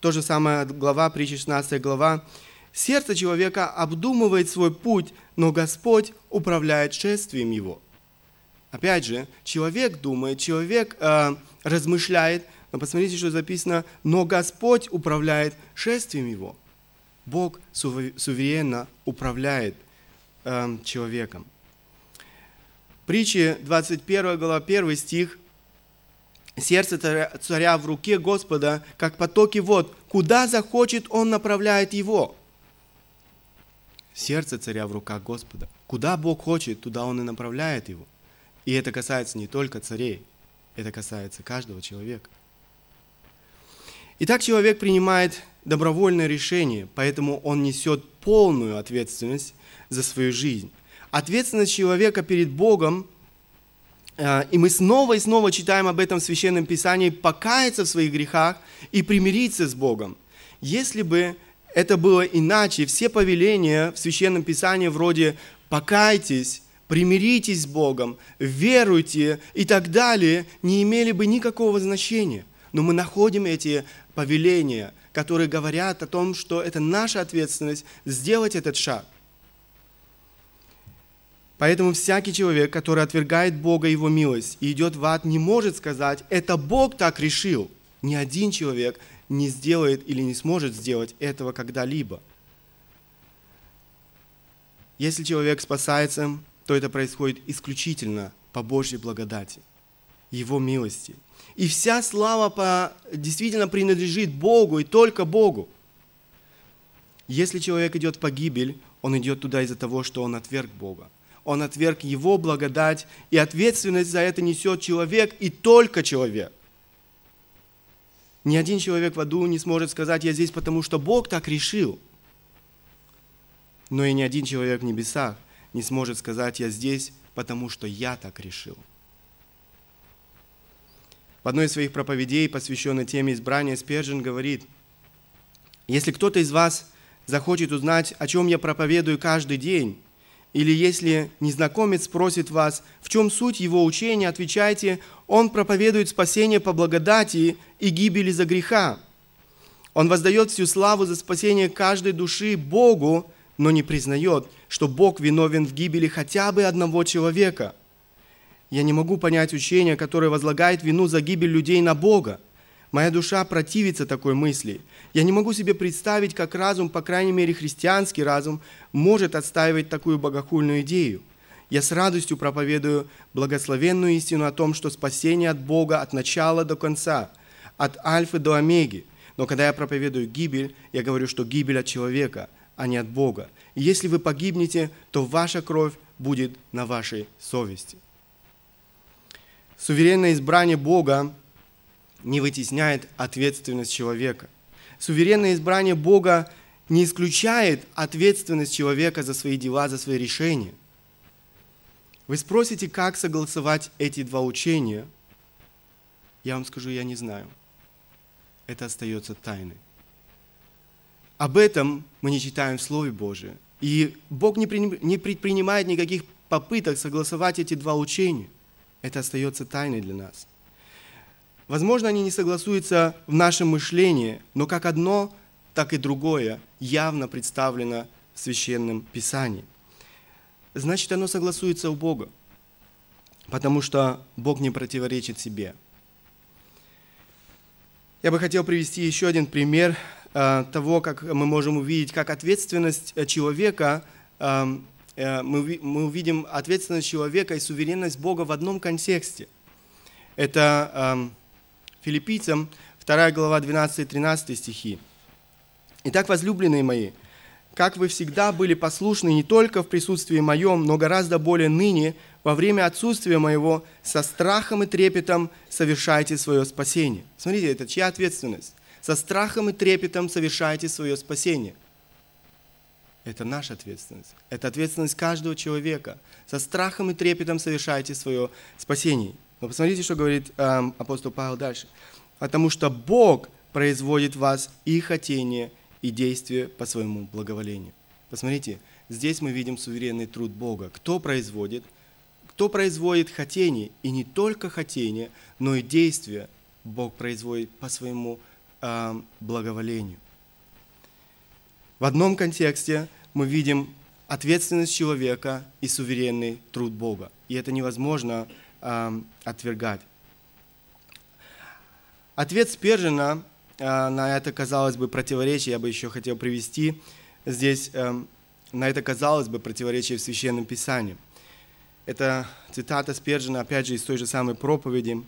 то 0.00 0.10
же 0.10 0.22
самое 0.22 0.64
глава, 0.64 1.10
притча 1.10 1.36
16 1.36 1.82
глава. 1.82 2.24
«Сердце 2.72 3.14
человека 3.14 3.68
обдумывает 3.68 4.48
свой 4.48 4.74
путь, 4.74 5.12
но 5.36 5.52
Господь 5.52 6.14
управляет 6.30 6.94
шествием 6.94 7.50
его». 7.50 7.78
Опять 8.70 9.04
же, 9.04 9.26
человек 9.44 10.00
думает, 10.00 10.38
человек 10.38 10.96
э, 11.00 11.36
размышляет, 11.62 12.44
но 12.70 12.78
посмотрите, 12.78 13.16
что 13.16 13.30
записано, 13.30 13.84
но 14.04 14.26
Господь 14.26 14.88
управляет 14.90 15.54
шествием 15.74 16.26
его. 16.26 16.54
Бог 17.24 17.60
суверенно 17.72 18.86
управляет 19.06 19.74
э, 20.44 20.78
человеком. 20.84 21.46
Притчи 23.06 23.56
21 23.62 24.38
глава 24.38 24.56
1 24.56 24.96
стих. 24.96 25.38
Сердце 26.58 26.98
царя 27.40 27.78
в 27.78 27.86
руке 27.86 28.18
Господа, 28.18 28.84
как 28.98 29.16
потоки 29.16 29.58
вод. 29.58 29.96
Куда 30.08 30.46
захочет, 30.46 31.06
он 31.08 31.30
направляет 31.30 31.94
его. 31.94 32.36
Сердце 34.12 34.58
царя 34.58 34.86
в 34.86 34.92
руках 34.92 35.22
Господа. 35.22 35.68
Куда 35.86 36.16
Бог 36.16 36.42
хочет, 36.42 36.80
туда 36.80 37.04
он 37.04 37.20
и 37.20 37.24
направляет 37.24 37.88
его. 37.88 38.06
И 38.68 38.72
это 38.72 38.92
касается 38.92 39.38
не 39.38 39.46
только 39.46 39.80
царей, 39.80 40.20
это 40.76 40.92
касается 40.92 41.42
каждого 41.42 41.80
человека. 41.80 42.28
Итак, 44.18 44.42
человек 44.42 44.78
принимает 44.78 45.40
добровольное 45.64 46.26
решение, 46.26 46.86
поэтому 46.94 47.40
он 47.40 47.62
несет 47.62 48.04
полную 48.20 48.76
ответственность 48.76 49.54
за 49.88 50.02
свою 50.02 50.34
жизнь. 50.34 50.70
Ответственность 51.10 51.72
человека 51.72 52.22
перед 52.22 52.50
Богом, 52.50 53.06
э, 54.18 54.44
и 54.50 54.58
мы 54.58 54.68
снова 54.68 55.14
и 55.14 55.18
снова 55.18 55.50
читаем 55.50 55.86
об 55.86 55.98
этом 55.98 56.20
в 56.20 56.22
Священном 56.22 56.66
Писании, 56.66 57.08
покаяться 57.08 57.84
в 57.84 57.88
своих 57.88 58.12
грехах 58.12 58.58
и 58.92 59.00
примириться 59.00 59.66
с 59.66 59.74
Богом. 59.74 60.14
Если 60.60 61.00
бы 61.00 61.36
это 61.74 61.96
было 61.96 62.20
иначе, 62.20 62.84
все 62.84 63.08
повеления 63.08 63.92
в 63.92 63.98
Священном 63.98 64.42
Писании 64.42 64.88
вроде 64.88 65.38
«покайтесь», 65.70 66.60
примиритесь 66.88 67.62
с 67.62 67.66
Богом, 67.66 68.18
веруйте 68.38 69.38
и 69.54 69.64
так 69.64 69.90
далее, 69.90 70.46
не 70.62 70.82
имели 70.82 71.12
бы 71.12 71.26
никакого 71.26 71.78
значения. 71.78 72.44
Но 72.72 72.82
мы 72.82 72.92
находим 72.92 73.44
эти 73.44 73.84
повеления, 74.14 74.92
которые 75.12 75.48
говорят 75.48 76.02
о 76.02 76.06
том, 76.06 76.34
что 76.34 76.62
это 76.62 76.80
наша 76.80 77.20
ответственность 77.20 77.84
сделать 78.04 78.56
этот 78.56 78.76
шаг. 78.76 79.04
Поэтому 81.58 81.92
всякий 81.92 82.32
человек, 82.32 82.72
который 82.72 83.02
отвергает 83.02 83.54
Бога 83.54 83.88
и 83.88 83.92
Его 83.92 84.08
милость 84.08 84.56
и 84.60 84.70
идет 84.72 84.96
в 84.96 85.04
ад, 85.04 85.24
не 85.24 85.38
может 85.38 85.76
сказать, 85.76 86.24
это 86.30 86.56
Бог 86.56 86.96
так 86.96 87.18
решил. 87.20 87.70
Ни 88.00 88.14
один 88.14 88.52
человек 88.52 89.00
не 89.28 89.48
сделает 89.48 90.08
или 90.08 90.22
не 90.22 90.34
сможет 90.34 90.74
сделать 90.74 91.16
этого 91.18 91.52
когда-либо. 91.52 92.20
Если 94.98 95.24
человек 95.24 95.60
спасается, 95.60 96.38
то 96.68 96.74
это 96.74 96.90
происходит 96.90 97.40
исключительно 97.46 98.30
по 98.52 98.62
Божьей 98.62 98.98
благодати, 98.98 99.62
Его 100.30 100.58
милости. 100.58 101.14
И 101.56 101.66
вся 101.66 102.02
слава 102.02 102.50
по, 102.50 102.92
действительно 103.10 103.68
принадлежит 103.68 104.30
Богу 104.30 104.78
и 104.78 104.84
только 104.84 105.24
Богу. 105.24 105.66
Если 107.26 107.58
человек 107.58 107.96
идет 107.96 108.16
в 108.16 108.18
погибель, 108.18 108.78
он 109.00 109.16
идет 109.16 109.40
туда 109.40 109.62
из-за 109.62 109.76
того, 109.76 110.02
что 110.02 110.22
он 110.22 110.34
отверг 110.34 110.70
Бога. 110.72 111.08
Он 111.42 111.62
отверг 111.62 112.04
Его 112.04 112.36
благодать, 112.36 113.06
и 113.30 113.38
ответственность 113.38 114.10
за 114.10 114.20
это 114.20 114.42
несет 114.42 114.82
человек 114.82 115.34
и 115.40 115.48
только 115.48 116.02
человек. 116.02 116.52
Ни 118.44 118.56
один 118.56 118.78
человек 118.78 119.16
в 119.16 119.20
аду 119.20 119.46
не 119.46 119.58
сможет 119.58 119.90
сказать, 119.90 120.22
я 120.22 120.34
здесь, 120.34 120.50
потому 120.50 120.82
что 120.82 120.98
Бог 120.98 121.30
так 121.30 121.48
решил. 121.48 121.98
Но 123.88 124.04
и 124.04 124.12
ни 124.12 124.20
один 124.20 124.44
человек 124.44 124.82
в 124.82 124.84
небесах 124.84 125.38
не 125.72 125.82
сможет 125.82 126.18
сказать, 126.18 126.60
я 126.60 126.70
здесь, 126.70 127.12
потому 127.34 127.68
что 127.68 127.86
я 127.86 128.16
так 128.16 128.40
решил. 128.40 128.76
В 131.44 131.48
одной 131.48 131.66
из 131.66 131.72
своих 131.72 131.92
проповедей, 131.92 132.48
посвященной 132.48 133.06
теме 133.06 133.32
избрания, 133.32 133.76
Спержин 133.76 134.22
говорит, 134.22 134.64
если 135.86 136.12
кто-то 136.12 136.40
из 136.40 136.50
вас 136.50 136.90
захочет 137.26 137.72
узнать, 137.72 138.14
о 138.18 138.26
чем 138.26 138.46
я 138.48 138.58
проповедую 138.58 139.18
каждый 139.18 139.56
день, 139.56 139.98
или 140.52 140.72
если 140.72 141.30
незнакомец 141.40 142.04
спросит 142.04 142.50
вас, 142.50 142.82
в 143.00 143.08
чем 143.08 143.30
суть 143.30 143.60
его 143.60 143.84
учения, 143.84 144.28
отвечайте, 144.28 144.98
он 145.26 145.50
проповедует 145.50 146.08
спасение 146.08 146.58
по 146.58 146.72
благодати 146.72 147.56
и 147.78 147.90
гибели 147.90 148.30
за 148.30 148.44
греха. 148.44 148.98
Он 149.94 150.08
воздает 150.08 150.50
всю 150.50 150.66
славу 150.66 151.06
за 151.06 151.16
спасение 151.16 151.68
каждой 151.68 152.12
души 152.12 152.56
Богу, 152.56 153.30
но 153.58 153.72
не 153.72 153.82
признает, 153.82 154.46
что 154.68 154.88
Бог 154.88 155.20
виновен 155.20 155.66
в 155.66 155.74
гибели 155.74 156.06
хотя 156.06 156.52
бы 156.52 156.64
одного 156.64 157.04
человека. 157.04 157.74
Я 158.70 158.82
не 158.82 158.92
могу 158.92 159.18
понять 159.18 159.52
учение, 159.52 159.96
которое 159.96 160.28
возлагает 160.28 160.82
вину 160.82 161.08
за 161.08 161.20
гибель 161.20 161.50
людей 161.50 161.80
на 161.82 161.94
Бога. 161.94 162.40
Моя 162.92 163.10
душа 163.10 163.44
противится 163.44 164.06
такой 164.06 164.34
мысли. 164.34 164.80
Я 165.12 165.22
не 165.24 165.32
могу 165.32 165.52
себе 165.52 165.74
представить, 165.74 166.34
как 166.34 166.54
разум, 166.54 166.88
по 166.88 167.02
крайней 167.02 167.32
мере 167.32 167.52
христианский 167.52 168.22
разум, 168.22 168.60
может 168.92 169.34
отстаивать 169.34 169.88
такую 169.88 170.18
богохульную 170.18 170.80
идею. 170.82 171.20
Я 171.68 171.82
с 171.82 171.92
радостью 171.92 172.38
проповедую 172.38 173.08
благословенную 173.34 174.12
истину 174.12 174.46
о 174.46 174.52
том, 174.52 174.72
что 174.72 174.88
спасение 174.88 175.50
от 175.50 175.58
Бога 175.58 176.00
от 176.00 176.14
начала 176.14 176.64
до 176.64 176.76
конца, 176.76 177.30
от 177.76 177.98
альфы 178.06 178.38
до 178.38 178.54
омеги. 178.54 179.04
Но 179.36 179.46
когда 179.46 179.66
я 179.66 179.72
проповедую 179.74 180.28
гибель, 180.28 180.74
я 180.92 181.02
говорю, 181.02 181.26
что 181.26 181.44
гибель 181.44 181.78
от 181.78 181.86
человека, 181.86 182.48
а 182.78 182.86
не 182.86 182.96
от 182.96 183.08
Бога. 183.08 183.50
И 183.74 183.82
если 183.82 184.06
вы 184.06 184.20
погибнете, 184.20 184.90
то 185.10 185.24
ваша 185.24 185.60
кровь 185.62 185.94
будет 186.18 186.56
на 186.70 186.86
вашей 186.86 187.28
совести. 187.40 187.98
Суверенное 189.76 190.32
избрание 190.32 190.76
Бога 190.76 191.34
не 192.22 192.40
вытесняет 192.40 193.08
ответственность 193.16 193.92
человека. 193.92 194.48
Суверенное 195.00 195.54
избрание 195.54 195.96
Бога 195.96 196.52
не 196.88 197.04
исключает 197.04 197.84
ответственность 197.94 198.74
человека 198.74 199.24
за 199.24 199.34
свои 199.34 199.56
дела, 199.56 199.88
за 199.88 199.98
свои 199.98 200.16
решения. 200.16 200.72
Вы 202.28 202.36
спросите, 202.36 202.88
как 202.88 203.16
согласовать 203.16 203.90
эти 203.98 204.22
два 204.22 204.40
учения? 204.40 205.04
Я 206.44 206.54
вам 206.54 206.64
скажу, 206.64 206.90
я 206.90 207.02
не 207.02 207.16
знаю. 207.16 207.48
Это 208.68 208.84
остается 208.84 209.34
тайной. 209.34 209.76
Об 211.38 211.56
этом 211.56 212.04
мы 212.20 212.30
не 212.30 212.40
читаем 212.40 212.78
в 212.78 212.82
Слове 212.82 213.12
Божьем. 213.12 213.56
И 213.80 214.16
Бог 214.28 214.56
не 214.56 214.66
предпринимает 214.66 215.86
никаких 215.86 216.24
попыток 216.48 216.98
согласовать 216.98 217.60
эти 217.60 217.74
два 217.74 217.94
учения. 217.94 218.48
Это 219.02 219.20
остается 219.20 219.64
тайной 219.64 220.00
для 220.00 220.14
нас. 220.14 220.48
Возможно, 221.68 222.08
они 222.08 222.22
не 222.22 222.32
согласуются 222.32 223.14
в 223.26 223.34
нашем 223.34 223.68
мышлении, 223.68 224.42
но 224.54 224.66
как 224.66 224.84
одно, 224.84 225.32
так 225.74 225.92
и 225.92 225.96
другое 225.96 226.60
явно 226.80 227.28
представлено 227.28 228.08
в 228.34 228.40
Священном 228.40 229.02
Писании. 229.12 229.64
Значит, 230.74 231.12
оно 231.12 231.28
согласуется 231.28 231.90
у 231.90 231.94
Бога, 231.94 232.28
потому 233.46 233.80
что 233.80 234.24
Бог 234.36 234.58
не 234.60 234.70
противоречит 234.70 235.38
себе. 235.38 235.74
Я 238.22 238.32
бы 238.32 238.40
хотел 238.40 238.64
привести 238.64 239.02
еще 239.02 239.28
один 239.28 239.46
пример 239.46 239.96
того, 240.32 241.00
как 241.00 241.22
мы 241.22 241.46
можем 241.46 241.78
увидеть, 241.78 242.12
как 242.12 242.30
ответственность 242.30 243.12
э, 243.16 243.24
человека, 243.24 244.04
эм, 244.38 244.86
мы, 245.16 245.78
мы 245.82 246.04
увидим 246.04 246.46
ответственность 246.50 247.08
человека 247.08 247.54
и 247.54 247.60
суверенность 247.60 248.18
Бога 248.18 248.42
в 248.42 248.52
одном 248.52 248.78
контексте. 248.78 249.48
Это 250.36 250.92
эм, 250.94 251.34
филиппийцам 252.02 252.68
2 253.04 253.30
глава 253.32 253.58
12-13 253.58 254.54
стихи. 254.54 254.98
«Итак, 256.04 256.28
возлюбленные 256.28 256.82
мои, 256.82 257.10
как 257.74 257.96
вы 257.96 258.08
всегда 258.08 258.52
были 258.52 258.74
послушны 258.74 259.32
не 259.32 259.42
только 259.42 259.82
в 259.82 259.88
присутствии 259.88 260.40
моем, 260.40 260.84
но 260.84 260.98
гораздо 260.98 261.38
более 261.38 261.68
ныне, 261.68 262.14
во 262.44 262.54
время 262.54 262.86
отсутствия 262.86 263.38
моего, 263.38 263.84
со 264.02 264.22
страхом 264.22 264.82
и 264.82 264.86
трепетом 264.86 265.50
совершайте 265.70 266.36
свое 266.36 266.64
спасение». 266.64 267.24
Смотрите, 267.38 267.72
это 267.72 267.86
чья 267.86 268.08
ответственность? 268.08 268.74
Со 269.00 269.16
страхом 269.16 269.70
и 269.70 269.72
трепетом 269.72 270.28
совершайте 270.28 270.88
свое 270.88 271.16
спасение. 271.16 271.74
Это 273.24 273.44
наша 273.44 273.74
ответственность. 273.74 274.34
Это 274.48 274.68
ответственность 274.68 275.14
каждого 275.14 275.54
человека. 275.54 276.18
Со 276.46 276.58
страхом 276.58 277.10
и 277.10 277.14
трепетом 277.14 277.58
совершайте 277.58 278.14
свое 278.14 278.50
спасение. 278.78 279.34
Но 279.60 279.68
посмотрите, 279.68 280.02
что 280.02 280.14
говорит 280.14 280.50
эм, 280.56 280.94
апостол 280.98 281.30
Павел 281.30 281.56
дальше. 281.56 281.88
«Потому 282.38 282.70
что 282.70 282.88
Бог 282.88 283.48
производит 283.72 284.36
в 284.36 284.38
вас 284.38 284.70
и 284.84 285.00
хотение, 285.00 285.70
и 286.00 286.10
действие 286.10 286.68
по 286.68 286.86
своему 286.86 287.28
благоволению. 287.32 287.92
Посмотрите, 288.30 288.78
здесь 289.08 289.40
мы 289.40 289.50
видим 289.50 289.76
суверенный 289.76 290.26
труд 290.26 290.50
Бога. 290.50 290.90
Кто 290.92 291.18
производит? 291.18 291.84
Кто 292.48 292.68
производит 292.68 293.30
хотение, 293.30 293.90
и 294.02 294.10
не 294.10 294.24
только 294.24 294.70
хотение, 294.70 295.30
но 295.58 295.74
и 295.74 295.82
действие 295.82 296.48
Бог 296.84 297.14
производит 297.14 297.70
по 297.70 297.88
своему 297.88 298.38
э, 298.80 299.20
благоволению. 299.40 300.18
В 301.98 302.04
одном 302.04 302.36
контексте 302.36 303.08
мы 303.34 303.46
видим 303.46 303.92
ответственность 304.26 304.94
человека 304.94 305.64
и 305.80 305.88
суверенный 305.88 306.60
труд 306.72 306.92
Бога. 306.92 307.30
И 307.48 307.54
это 307.54 307.72
невозможно 307.72 308.46
э, 308.80 309.20
отвергать. 309.44 310.00
Ответ 312.36 312.70
Спержина 312.70 313.42
Э, 313.78 314.08
на 314.08 314.36
это, 314.36 314.52
казалось 314.52 314.96
бы, 314.96 315.08
противоречие, 315.08 315.72
я 315.72 315.78
бы 315.78 315.88
еще 315.88 316.10
хотел 316.10 316.36
привести 316.36 317.00
здесь, 317.46 317.90
эм, 317.92 318.26
на 318.72 318.88
это, 318.88 319.02
казалось 319.02 319.48
бы, 319.48 319.60
противоречие 319.60 320.18
в 320.18 320.20
Священном 320.20 320.64
Писании. 320.64 321.16
Это 322.04 322.48
цитата 322.72 323.14
Спержина, 323.14 323.60
опять 323.60 323.86
же, 323.86 323.94
из 323.94 324.02
той 324.02 324.16
же 324.16 324.26
самой 324.26 324.56
проповеди. 324.56 325.22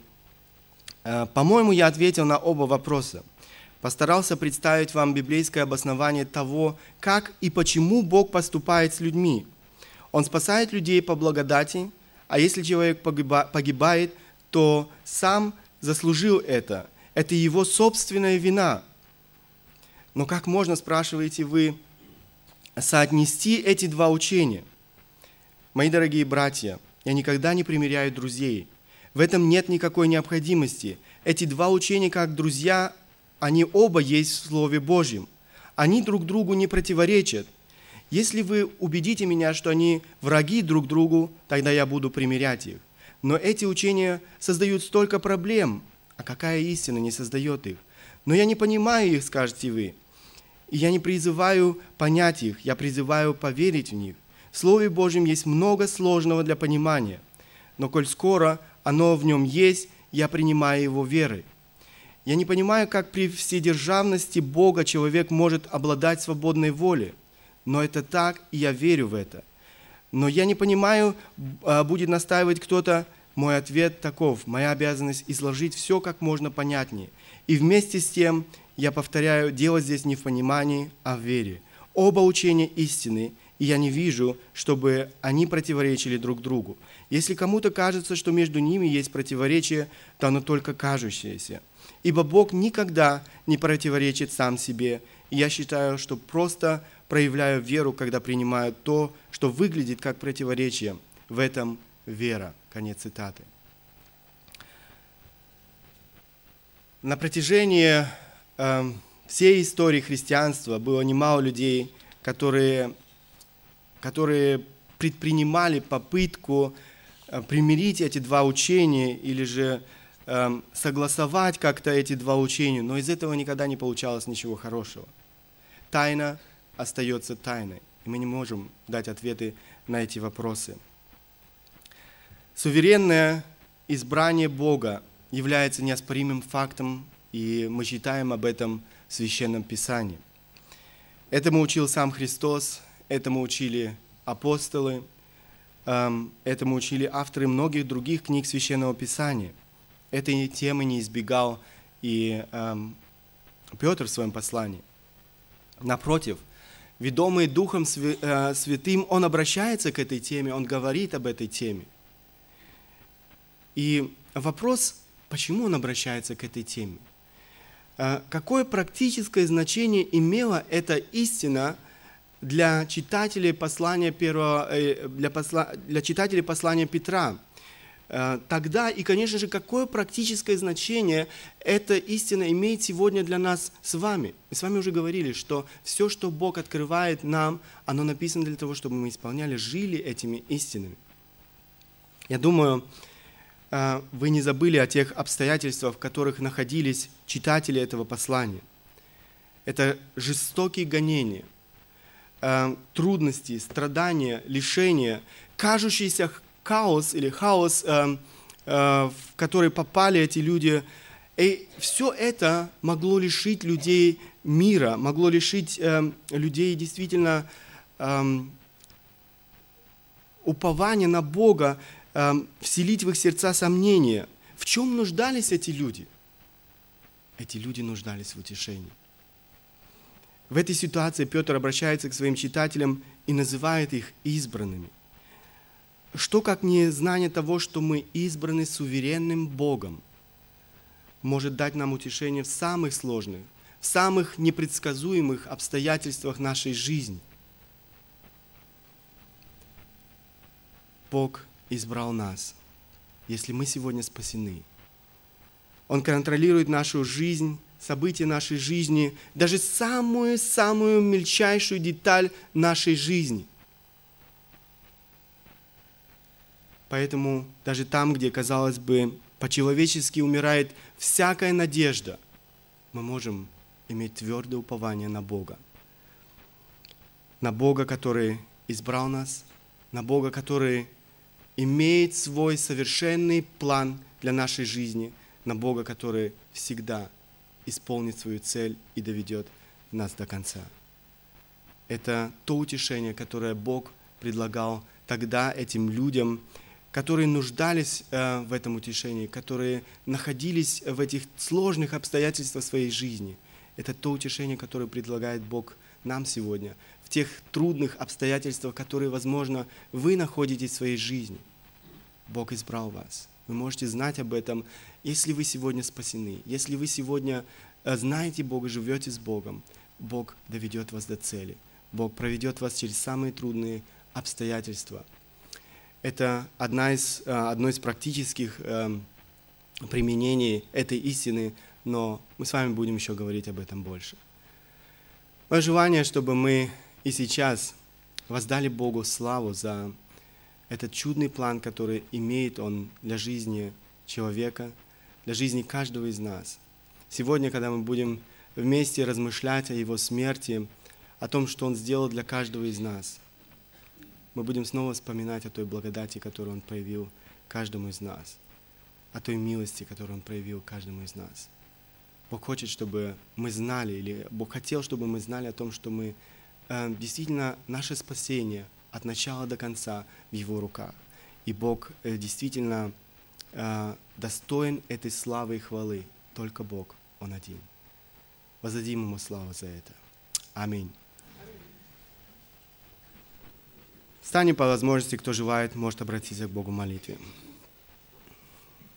«Э, 1.05 1.26
«По-моему, 1.32 1.70
я 1.70 1.86
ответил 1.86 2.24
на 2.24 2.38
оба 2.38 2.64
вопроса. 2.64 3.22
Постарался 3.81 4.37
представить 4.37 4.95
вам 4.95 5.14
библейское 5.14 5.62
обоснование 5.62 6.24
того, 6.24 6.78
как 7.01 7.33
и 7.41 7.51
почему 7.51 8.03
Бог 8.03 8.31
поступает 8.31 8.95
с 8.95 9.01
людьми. 9.01 9.47
Он 10.12 10.24
спасает 10.24 10.72
людей 10.72 11.01
по 11.01 11.14
благодати, 11.14 11.91
а 12.28 12.39
если 12.39 12.62
человек 12.62 13.03
погибает, 13.03 14.14
то 14.51 14.91
сам 15.05 15.55
заслужил 15.81 16.39
это– 16.39 16.89
это 17.14 17.35
его 17.35 17.64
собственная 17.64 18.37
вина. 18.37 18.83
Но 20.14 20.26
как 20.26 20.47
можно, 20.47 20.76
спрашиваете 20.76 21.45
вы, 21.45 21.76
соотнести 22.78 23.57
эти 23.57 23.87
два 23.87 24.11
учения? 24.11 24.64
Мои 25.74 25.91
дорогие 25.91 26.24
братья, 26.24 26.78
я 27.05 27.12
никогда 27.12 27.55
не 27.55 27.64
примеряю 27.64 28.12
друзей. 28.12 28.66
В 29.14 29.20
этом 29.20 29.49
нет 29.49 29.68
никакой 29.68 30.09
необходимости. 30.09 30.99
Эти 31.24 31.45
два 31.45 31.68
учения, 31.68 32.11
как 32.11 32.35
друзья, 32.35 32.93
они 33.41 33.66
оба 33.72 34.01
есть 34.01 34.30
в 34.30 34.47
Слове 34.49 34.78
Божьем. 34.80 35.28
Они 35.74 36.03
друг 36.03 36.26
другу 36.26 36.55
не 36.55 36.66
противоречат. 36.66 37.47
Если 38.11 38.43
вы 38.43 38.70
убедите 38.78 39.24
меня, 39.26 39.55
что 39.55 39.70
они 39.70 40.03
враги 40.20 40.62
друг 40.62 40.86
другу, 40.86 41.32
тогда 41.49 41.70
я 41.70 41.86
буду 41.86 42.11
примирять 42.11 42.66
их. 42.66 42.78
Но 43.22 43.36
эти 43.36 43.64
учения 43.64 44.20
создают 44.38 44.82
столько 44.82 45.18
проблем, 45.18 45.82
а 46.16 46.22
какая 46.22 46.61
истина 46.61 46.99
не 46.99 47.11
создает 47.11 47.66
их? 47.66 47.76
Но 48.26 48.34
я 48.34 48.45
не 48.45 48.55
понимаю 48.55 49.16
их, 49.16 49.22
скажете 49.22 49.70
вы. 49.70 49.95
И 50.68 50.76
я 50.76 50.91
не 50.91 50.99
призываю 50.99 51.80
понять 51.99 52.43
их, 52.43 52.61
я 52.61 52.76
призываю 52.76 53.34
поверить 53.34 53.91
в 53.91 53.95
них. 53.95 54.16
В 54.53 54.59
Слове 54.59 54.91
Божьем 54.91 55.24
есть 55.24 55.47
много 55.47 55.86
сложного 55.86 56.43
для 56.43 56.57
понимания, 56.57 57.20
но 57.78 57.88
коль 57.88 58.07
скоро 58.07 58.61
оно 58.82 59.16
в 59.16 59.24
нем 59.24 59.45
есть, 59.45 59.88
я 60.12 60.28
принимаю 60.28 60.82
его 60.82 61.05
верой. 61.05 61.45
Я 62.25 62.35
не 62.35 62.45
понимаю, 62.45 62.87
как 62.87 63.11
при 63.11 63.29
вседержавности 63.29 64.41
Бога 64.41 64.85
человек 64.85 65.31
может 65.31 65.66
обладать 65.71 66.21
свободной 66.21 66.71
волей, 66.71 67.14
но 67.64 67.83
это 67.83 68.03
так, 68.03 68.43
и 68.53 68.59
я 68.59 68.73
верю 68.73 69.09
в 69.09 69.14
это. 69.14 69.43
Но 70.12 70.29
я 70.29 70.45
не 70.45 70.55
понимаю, 70.55 71.14
а, 71.62 71.85
будет 71.85 72.09
настаивать 72.09 72.61
кто-то, 72.61 73.07
мой 73.37 73.57
ответ 73.57 74.01
таков. 74.01 74.47
Моя 74.47 74.73
обязанность 74.73 75.25
изложить 75.29 75.75
все 75.75 76.01
как 76.01 76.21
можно 76.21 76.51
понятнее. 76.51 77.09
И 77.47 77.57
вместе 77.57 78.01
с 78.01 78.11
тем, 78.11 78.45
я 78.77 78.93
повторяю, 78.93 79.51
дело 79.51 79.81
здесь 79.81 80.05
не 80.05 80.16
в 80.16 80.23
понимании, 80.23 80.91
а 81.05 81.16
в 81.16 81.21
вере. 81.21 81.62
Оба 81.95 82.21
учения 82.21 82.66
истины, 82.66 83.33
и 83.59 83.64
я 83.64 83.79
не 83.79 83.91
вижу, 83.91 84.37
чтобы 84.53 85.11
они 85.21 85.47
противоречили 85.47 86.16
друг 86.16 86.43
другу. 86.43 86.77
Если 87.09 87.35
кому-то 87.35 87.71
кажется, 87.71 88.16
что 88.16 88.31
между 88.31 88.59
ними 88.59 88.87
есть 88.87 89.11
противоречие, 89.11 89.89
то 90.18 90.29
оно 90.29 90.41
только 90.41 90.75
кажущееся. 90.75 91.61
Ибо 92.03 92.22
Бог 92.22 92.53
никогда 92.53 93.22
не 93.47 93.57
противоречит 93.59 94.32
сам 94.32 94.59
себе. 94.59 95.03
И 95.30 95.36
я 95.36 95.49
считаю, 95.49 95.99
что 95.99 96.16
просто 96.16 96.84
проявляю 97.09 97.61
веру, 97.61 97.93
когда 97.93 98.20
принимаю 98.20 98.72
то, 98.72 99.12
что 99.30 99.51
выглядит 99.51 100.01
как 100.01 100.18
противоречие. 100.18 100.97
В 101.28 101.38
этом 101.38 101.78
вера. 102.07 102.55
Конец 102.70 102.99
цитаты. 102.99 103.43
На 107.03 107.16
протяжении 107.16 108.05
э, 108.59 108.93
всей 109.26 109.62
истории 109.62 110.01
христианства 110.01 110.78
было 110.78 111.01
немало 111.01 111.41
людей, 111.41 111.91
которые, 112.22 112.93
которые 114.01 114.64
предпринимали 114.99 115.80
попытку 115.80 116.74
э, 117.28 117.41
примирить 117.43 118.01
эти 118.01 118.18
два 118.18 118.45
учения 118.45 119.16
или 119.16 119.45
же 119.45 119.82
согласовать 120.73 121.59
как-то 121.59 121.91
эти 121.91 122.14
два 122.14 122.37
учения, 122.37 122.83
но 122.83 122.97
из 122.97 123.09
этого 123.09 123.33
никогда 123.33 123.66
не 123.66 123.77
получалось 123.77 124.27
ничего 124.27 124.55
хорошего. 124.55 125.07
Тайна 125.91 126.39
остается 126.77 127.37
тайной, 127.37 127.83
и 128.05 128.11
мы 128.11 128.18
не 128.18 128.27
можем 128.27 128.71
дать 128.87 129.09
ответы 129.09 129.55
на 129.89 130.03
эти 130.03 130.18
вопросы. 130.18 130.77
Суверенное 132.55 133.45
избрание 133.89 134.49
Бога 134.49 135.03
является 135.31 135.83
неоспоримым 135.83 136.43
фактом, 136.43 137.07
и 137.33 137.66
мы 137.71 137.85
читаем 137.85 138.33
об 138.33 138.45
этом 138.45 138.83
в 139.09 139.14
Священном 139.14 139.62
Писании. 139.62 140.18
Этому 141.31 141.61
учил 141.61 141.89
сам 141.89 142.11
Христос, 142.11 142.83
этому 143.09 143.41
учили 143.41 143.97
апостолы, 144.25 145.03
эм, 145.87 146.33
этому 146.45 146.75
учили 146.75 147.09
авторы 147.11 147.49
многих 147.49 147.87
других 147.87 148.25
книг 148.25 148.47
Священного 148.47 148.95
Писания. 148.95 149.53
Этой 150.11 150.48
темы 150.48 150.84
не 150.84 151.00
избегал 151.00 151.61
и 152.02 152.44
эм, 152.52 152.96
Петр 153.78 154.04
в 154.04 154.11
своем 154.11 154.32
послании. 154.32 154.82
Напротив, 155.80 156.38
ведомый 156.98 157.46
Духом 157.46 157.84
э, 157.84 158.54
Святым, 158.54 159.06
он 159.08 159.24
обращается 159.24 159.92
к 159.92 159.98
этой 159.98 160.20
теме, 160.20 160.54
он 160.54 160.64
говорит 160.64 161.14
об 161.14 161.26
этой 161.26 161.46
теме– 161.46 161.84
и 163.74 164.12
вопрос, 164.34 164.96
почему 165.28 165.64
он 165.64 165.74
обращается 165.74 166.34
к 166.34 166.44
этой 166.44 166.62
теме? 166.62 166.98
А, 167.98 168.22
какое 168.28 168.64
практическое 168.64 169.46
значение 169.46 170.06
имела 170.16 170.64
эта 170.70 170.96
истина 170.96 171.76
для 172.40 172.86
читателей 172.86 173.52
послания, 173.52 174.11
первого, 174.11 174.68
э, 174.70 175.08
для, 175.08 175.30
посла, 175.30 175.72
для 175.86 176.02
читателей 176.02 176.42
послания 176.42 176.86
Петра? 176.86 177.38
А, 178.12 178.40
тогда 178.48 178.90
и, 178.90 179.04
конечно 179.04 179.38
же, 179.38 179.46
какое 179.46 179.86
практическое 179.86 180.58
значение 180.58 181.28
эта 181.61 181.96
истина 181.96 182.50
имеет 182.50 182.82
сегодня 182.82 183.22
для 183.22 183.38
нас 183.38 183.70
с 183.82 183.94
вами. 183.94 184.34
Мы 184.50 184.56
с 184.56 184.62
вами 184.62 184.78
уже 184.78 184.90
говорили, 184.90 185.32
что 185.32 185.64
все, 185.84 186.08
что 186.08 186.32
Бог 186.32 186.58
открывает 186.58 187.22
нам, 187.22 187.61
оно 187.86 188.02
написано 188.02 188.44
для 188.44 188.56
того, 188.56 188.74
чтобы 188.74 188.96
мы 188.96 189.11
исполняли, 189.11 189.54
жили 189.54 189.96
этими 189.96 190.42
истинами. 190.48 190.96
Я 192.28 192.38
думаю, 192.38 192.84
а, 193.70 194.04
вы 194.11 194.30
не 194.30 194.42
забыли 194.42 194.78
о 194.78 194.88
тех 194.88 195.12
обстоятельствах, 195.12 195.94
в 195.94 195.98
которых 195.98 196.40
находились 196.40 197.11
читатели 197.26 197.80
этого 197.80 198.02
послания. 198.02 198.61
Это 199.66 199.96
жестокие 200.16 200.84
гонения, 200.84 201.44
а, 202.40 202.76
трудности, 202.92 203.56
страдания, 203.58 204.42
лишения, 204.46 205.20
кажущийся 205.56 206.32
хаос 206.62 207.14
или 207.14 207.28
хаос, 207.28 207.84
а, 207.86 208.18
в 208.66 209.36
который 209.36 209.70
попали 209.70 210.20
эти 210.20 210.38
люди, 210.38 210.82
И 211.36 211.68
все 211.78 212.12
это 212.12 212.70
могло 212.82 213.18
лишить 213.18 213.64
людей 213.64 214.20
мира, 214.44 214.96
могло 214.96 215.30
лишить 215.30 215.78
э, 215.80 216.12
людей 216.30 216.74
действительно 216.74 217.48
э, 217.98 218.40
упования 220.44 221.08
на 221.08 221.22
Бога, 221.22 221.78
э, 222.14 222.34
вселить 222.61 223.04
в 223.04 223.11
их 223.11 223.16
сердца 223.16 223.54
сомнения. 223.54 224.28
В 224.56 224.64
чем 224.66 224.96
нуждались 224.96 225.52
эти 225.52 225.70
люди? 225.70 226.06
Эти 227.38 227.56
люди 227.56 227.80
нуждались 227.80 228.34
в 228.34 228.38
утешении. 228.38 228.90
В 230.50 230.58
этой 230.58 230.74
ситуации 230.74 231.24
Петр 231.24 231.54
обращается 231.54 232.11
к 232.11 232.14
своим 232.14 232.34
читателям 232.34 233.02
и 233.26 233.32
называет 233.32 233.94
их 233.94 234.12
избранными. 234.24 234.90
Что, 236.14 236.42
как 236.42 236.62
не 236.62 236.90
знание 236.90 237.30
того, 237.30 237.58
что 237.58 237.80
мы 237.80 238.04
избраны 238.12 238.66
суверенным 238.66 239.46
Богом, 239.46 240.02
может 241.22 241.56
дать 241.56 241.74
нам 241.74 241.92
утешение 241.92 242.42
в 242.42 242.46
самых 242.46 242.94
сложных, 242.94 243.42
в 243.80 243.86
самых 243.86 244.38
непредсказуемых 244.38 245.46
обстоятельствах 245.46 246.38
нашей 246.38 246.72
жизни. 246.72 247.20
Бог 251.11 251.44
избрал 251.70 252.12
нас, 252.12 252.54
если 253.28 253.52
мы 253.52 253.66
сегодня 253.66 254.02
спасены. 254.02 254.62
Он 255.88 256.02
контролирует 256.02 256.68
нашу 256.68 257.04
жизнь, 257.04 257.58
события 257.80 258.26
нашей 258.26 258.58
жизни, 258.58 259.16
даже 259.34 259.58
самую-самую 259.58 261.00
мельчайшую 261.00 261.80
деталь 261.80 262.30
нашей 262.54 262.94
жизни. 262.94 263.46
Поэтому 266.91 267.47
даже 267.64 267.86
там, 267.86 268.12
где, 268.12 268.30
казалось 268.32 268.78
бы, 268.78 269.16
по-человечески 269.38 270.20
умирает 270.20 270.72
всякая 270.99 271.53
надежда, 271.53 272.18
мы 272.93 273.01
можем 273.01 273.47
иметь 273.88 274.14
твердое 274.14 274.59
упование 274.59 275.09
на 275.09 275.22
Бога. 275.22 275.57
На 277.41 277.53
Бога, 277.53 277.86
который 277.86 278.41
избрал 278.66 279.09
нас, 279.09 279.45
на 279.93 280.03
Бога, 280.03 280.32
который 280.32 280.88
имеет 281.57 282.16
свой 282.16 282.59
совершенный 282.59 283.47
план 283.61 284.01
для 284.20 284.32
нашей 284.32 284.64
жизни, 284.64 285.12
на 285.45 285.55
Бога, 285.55 285.84
который 285.84 286.32
всегда 286.53 287.09
исполнит 287.66 288.18
свою 288.18 288.41
цель 288.41 288.76
и 288.97 289.01
доведет 289.01 289.47
нас 289.93 290.12
до 290.14 290.26
конца. 290.26 290.61
Это 291.86 292.32
то 292.45 292.57
утешение, 292.57 293.14
которое 293.14 293.55
Бог 293.55 293.93
предлагал 294.18 294.82
тогда 295.07 295.53
этим 295.53 295.88
людям, 295.88 296.41
которые 296.93 297.28
нуждались 297.28 298.05
э, 298.11 298.41
в 298.41 298.53
этом 298.53 298.76
утешении, 298.76 299.26
которые 299.26 299.82
находились 300.07 300.82
в 300.82 301.01
этих 301.01 301.22
сложных 301.36 301.95
обстоятельствах 301.95 302.64
своей 302.64 302.91
жизни. 302.91 303.36
Это 303.76 303.95
то 303.95 304.11
утешение, 304.11 304.57
которое 304.57 304.86
предлагает 304.86 305.43
Бог 305.43 305.76
нам 306.03 306.26
сегодня, 306.26 306.74
в 307.05 307.09
тех 307.09 307.28
трудных 307.53 307.97
обстоятельствах, 307.97 308.74
которые, 308.74 309.11
возможно, 309.11 309.66
вы 309.93 310.16
находитесь 310.16 310.72
в 310.72 310.74
своей 310.74 310.97
жизни. 310.97 311.38
Бог 312.28 312.53
избрал 312.53 312.91
вас. 312.91 313.28
Вы 313.47 313.55
можете 313.55 313.86
знать 313.86 314.18
об 314.18 314.32
этом, 314.32 314.64
если 315.03 315.32
вы 315.32 315.45
сегодня 315.45 315.82
спасены, 315.82 316.41
если 316.45 316.76
вы 316.76 316.86
сегодня 316.86 317.45
э, 317.84 317.97
знаете 317.97 318.43
Бога, 318.43 318.68
живете 318.68 319.11
с 319.11 319.18
Богом, 319.18 319.62
Бог 319.99 320.34
доведет 320.49 320.93
вас 320.93 321.05
до 321.05 321.16
цели. 321.16 321.57
Бог 321.93 322.14
проведет 322.14 322.61
вас 322.61 322.74
через 322.74 322.97
самые 322.97 323.32
трудные 323.32 323.82
обстоятельства. 324.12 325.05
Это 326.03 326.48
одна 326.57 326.92
из, 326.92 327.22
э, 327.26 327.30
одно 327.30 327.68
из 327.68 327.78
практических 327.78 328.61
эм, 328.61 329.05
применений 329.90 330.64
этой 330.72 330.98
истины, 330.98 331.53
но 331.84 332.22
мы 332.38 332.46
с 332.46 332.53
вами 332.53 332.72
будем 332.72 332.94
еще 332.94 333.14
говорить 333.14 333.48
об 333.48 333.59
этом 333.59 333.82
больше. 333.82 334.16
Мое 335.51 335.61
желание, 335.61 336.05
чтобы 336.05 336.34
мы 336.34 336.70
и 337.05 337.11
сейчас 337.11 337.74
воздали 338.28 338.68
Богу 338.68 339.05
славу 339.05 339.53
за 339.53 339.92
этот 340.70 340.92
чудный 340.92 341.28
план, 341.28 341.61
который 341.61 342.05
имеет 342.12 342.59
Он 342.59 342.88
для 343.03 343.18
жизни 343.18 343.72
человека, 344.07 344.72
для 345.26 345.34
жизни 345.34 345.62
каждого 345.62 346.07
из 346.07 346.18
нас. 346.18 346.59
Сегодня, 347.11 347.51
когда 347.51 347.70
мы 347.70 347.78
будем 347.78 348.20
вместе 348.57 349.05
размышлять 349.05 349.70
о 349.70 349.74
Его 349.74 349.96
смерти, 349.96 350.66
о 351.18 351.28
том, 351.28 351.46
что 351.46 351.66
Он 351.66 351.76
сделал 351.76 352.09
для 352.09 352.22
каждого 352.22 352.64
из 352.64 352.78
нас, 352.78 353.18
мы 354.35 354.43
будем 354.43 354.64
снова 354.64 354.93
вспоминать 354.93 355.47
о 355.47 355.51
той 355.51 355.64
благодати, 355.64 356.18
которую 356.18 356.55
Он 356.55 356.61
проявил 356.61 357.09
каждому 357.49 357.89
из 357.89 358.01
нас, 358.01 358.39
о 359.12 359.20
той 359.20 359.37
милости, 359.37 359.85
которую 359.85 360.16
Он 360.16 360.20
проявил 360.20 360.61
каждому 360.61 361.03
из 361.03 361.14
нас. 361.14 361.49
Бог 362.31 362.45
хочет, 362.45 362.68
чтобы 362.68 363.16
мы 363.37 363.51
знали, 363.51 363.93
или 363.93 364.26
Бог 364.31 364.53
хотел, 364.53 364.83
чтобы 364.83 365.07
мы 365.07 365.20
знали 365.20 365.47
о 365.47 365.53
том, 365.53 365.72
что 365.72 365.91
мы 365.91 366.14
э, 366.68 366.95
действительно 366.99 367.57
наше 367.66 367.97
спасение– 367.97 368.66
от 368.93 369.05
начала 369.05 369.47
до 369.47 369.57
конца 369.57 370.05
в 370.31 370.35
Его 370.35 370.61
руках. 370.61 370.95
И 371.47 371.53
Бог 371.53 371.91
э, 372.03 372.16
действительно 372.16 372.93
э, 373.53 373.95
достоин 374.16 374.83
этой 374.89 375.11
славы 375.11 375.57
и 375.57 375.59
хвалы. 375.59 376.05
Только 376.35 376.64
Бог, 376.64 376.95
Он 377.20 377.33
один. 377.33 377.61
Воздадим 378.62 379.03
Ему 379.03 379.18
славу 379.18 379.53
за 379.53 379.66
это. 379.66 379.93
Аминь. 380.55 380.91
Встанем 384.21 384.55
по 384.55 384.66
возможности, 384.66 385.16
кто 385.16 385.33
желает, 385.33 385.75
может 385.75 386.03
обратиться 386.03 386.47
к 386.47 386.51
Богу 386.51 386.71
в 386.71 386.75
молитве. 386.75 387.16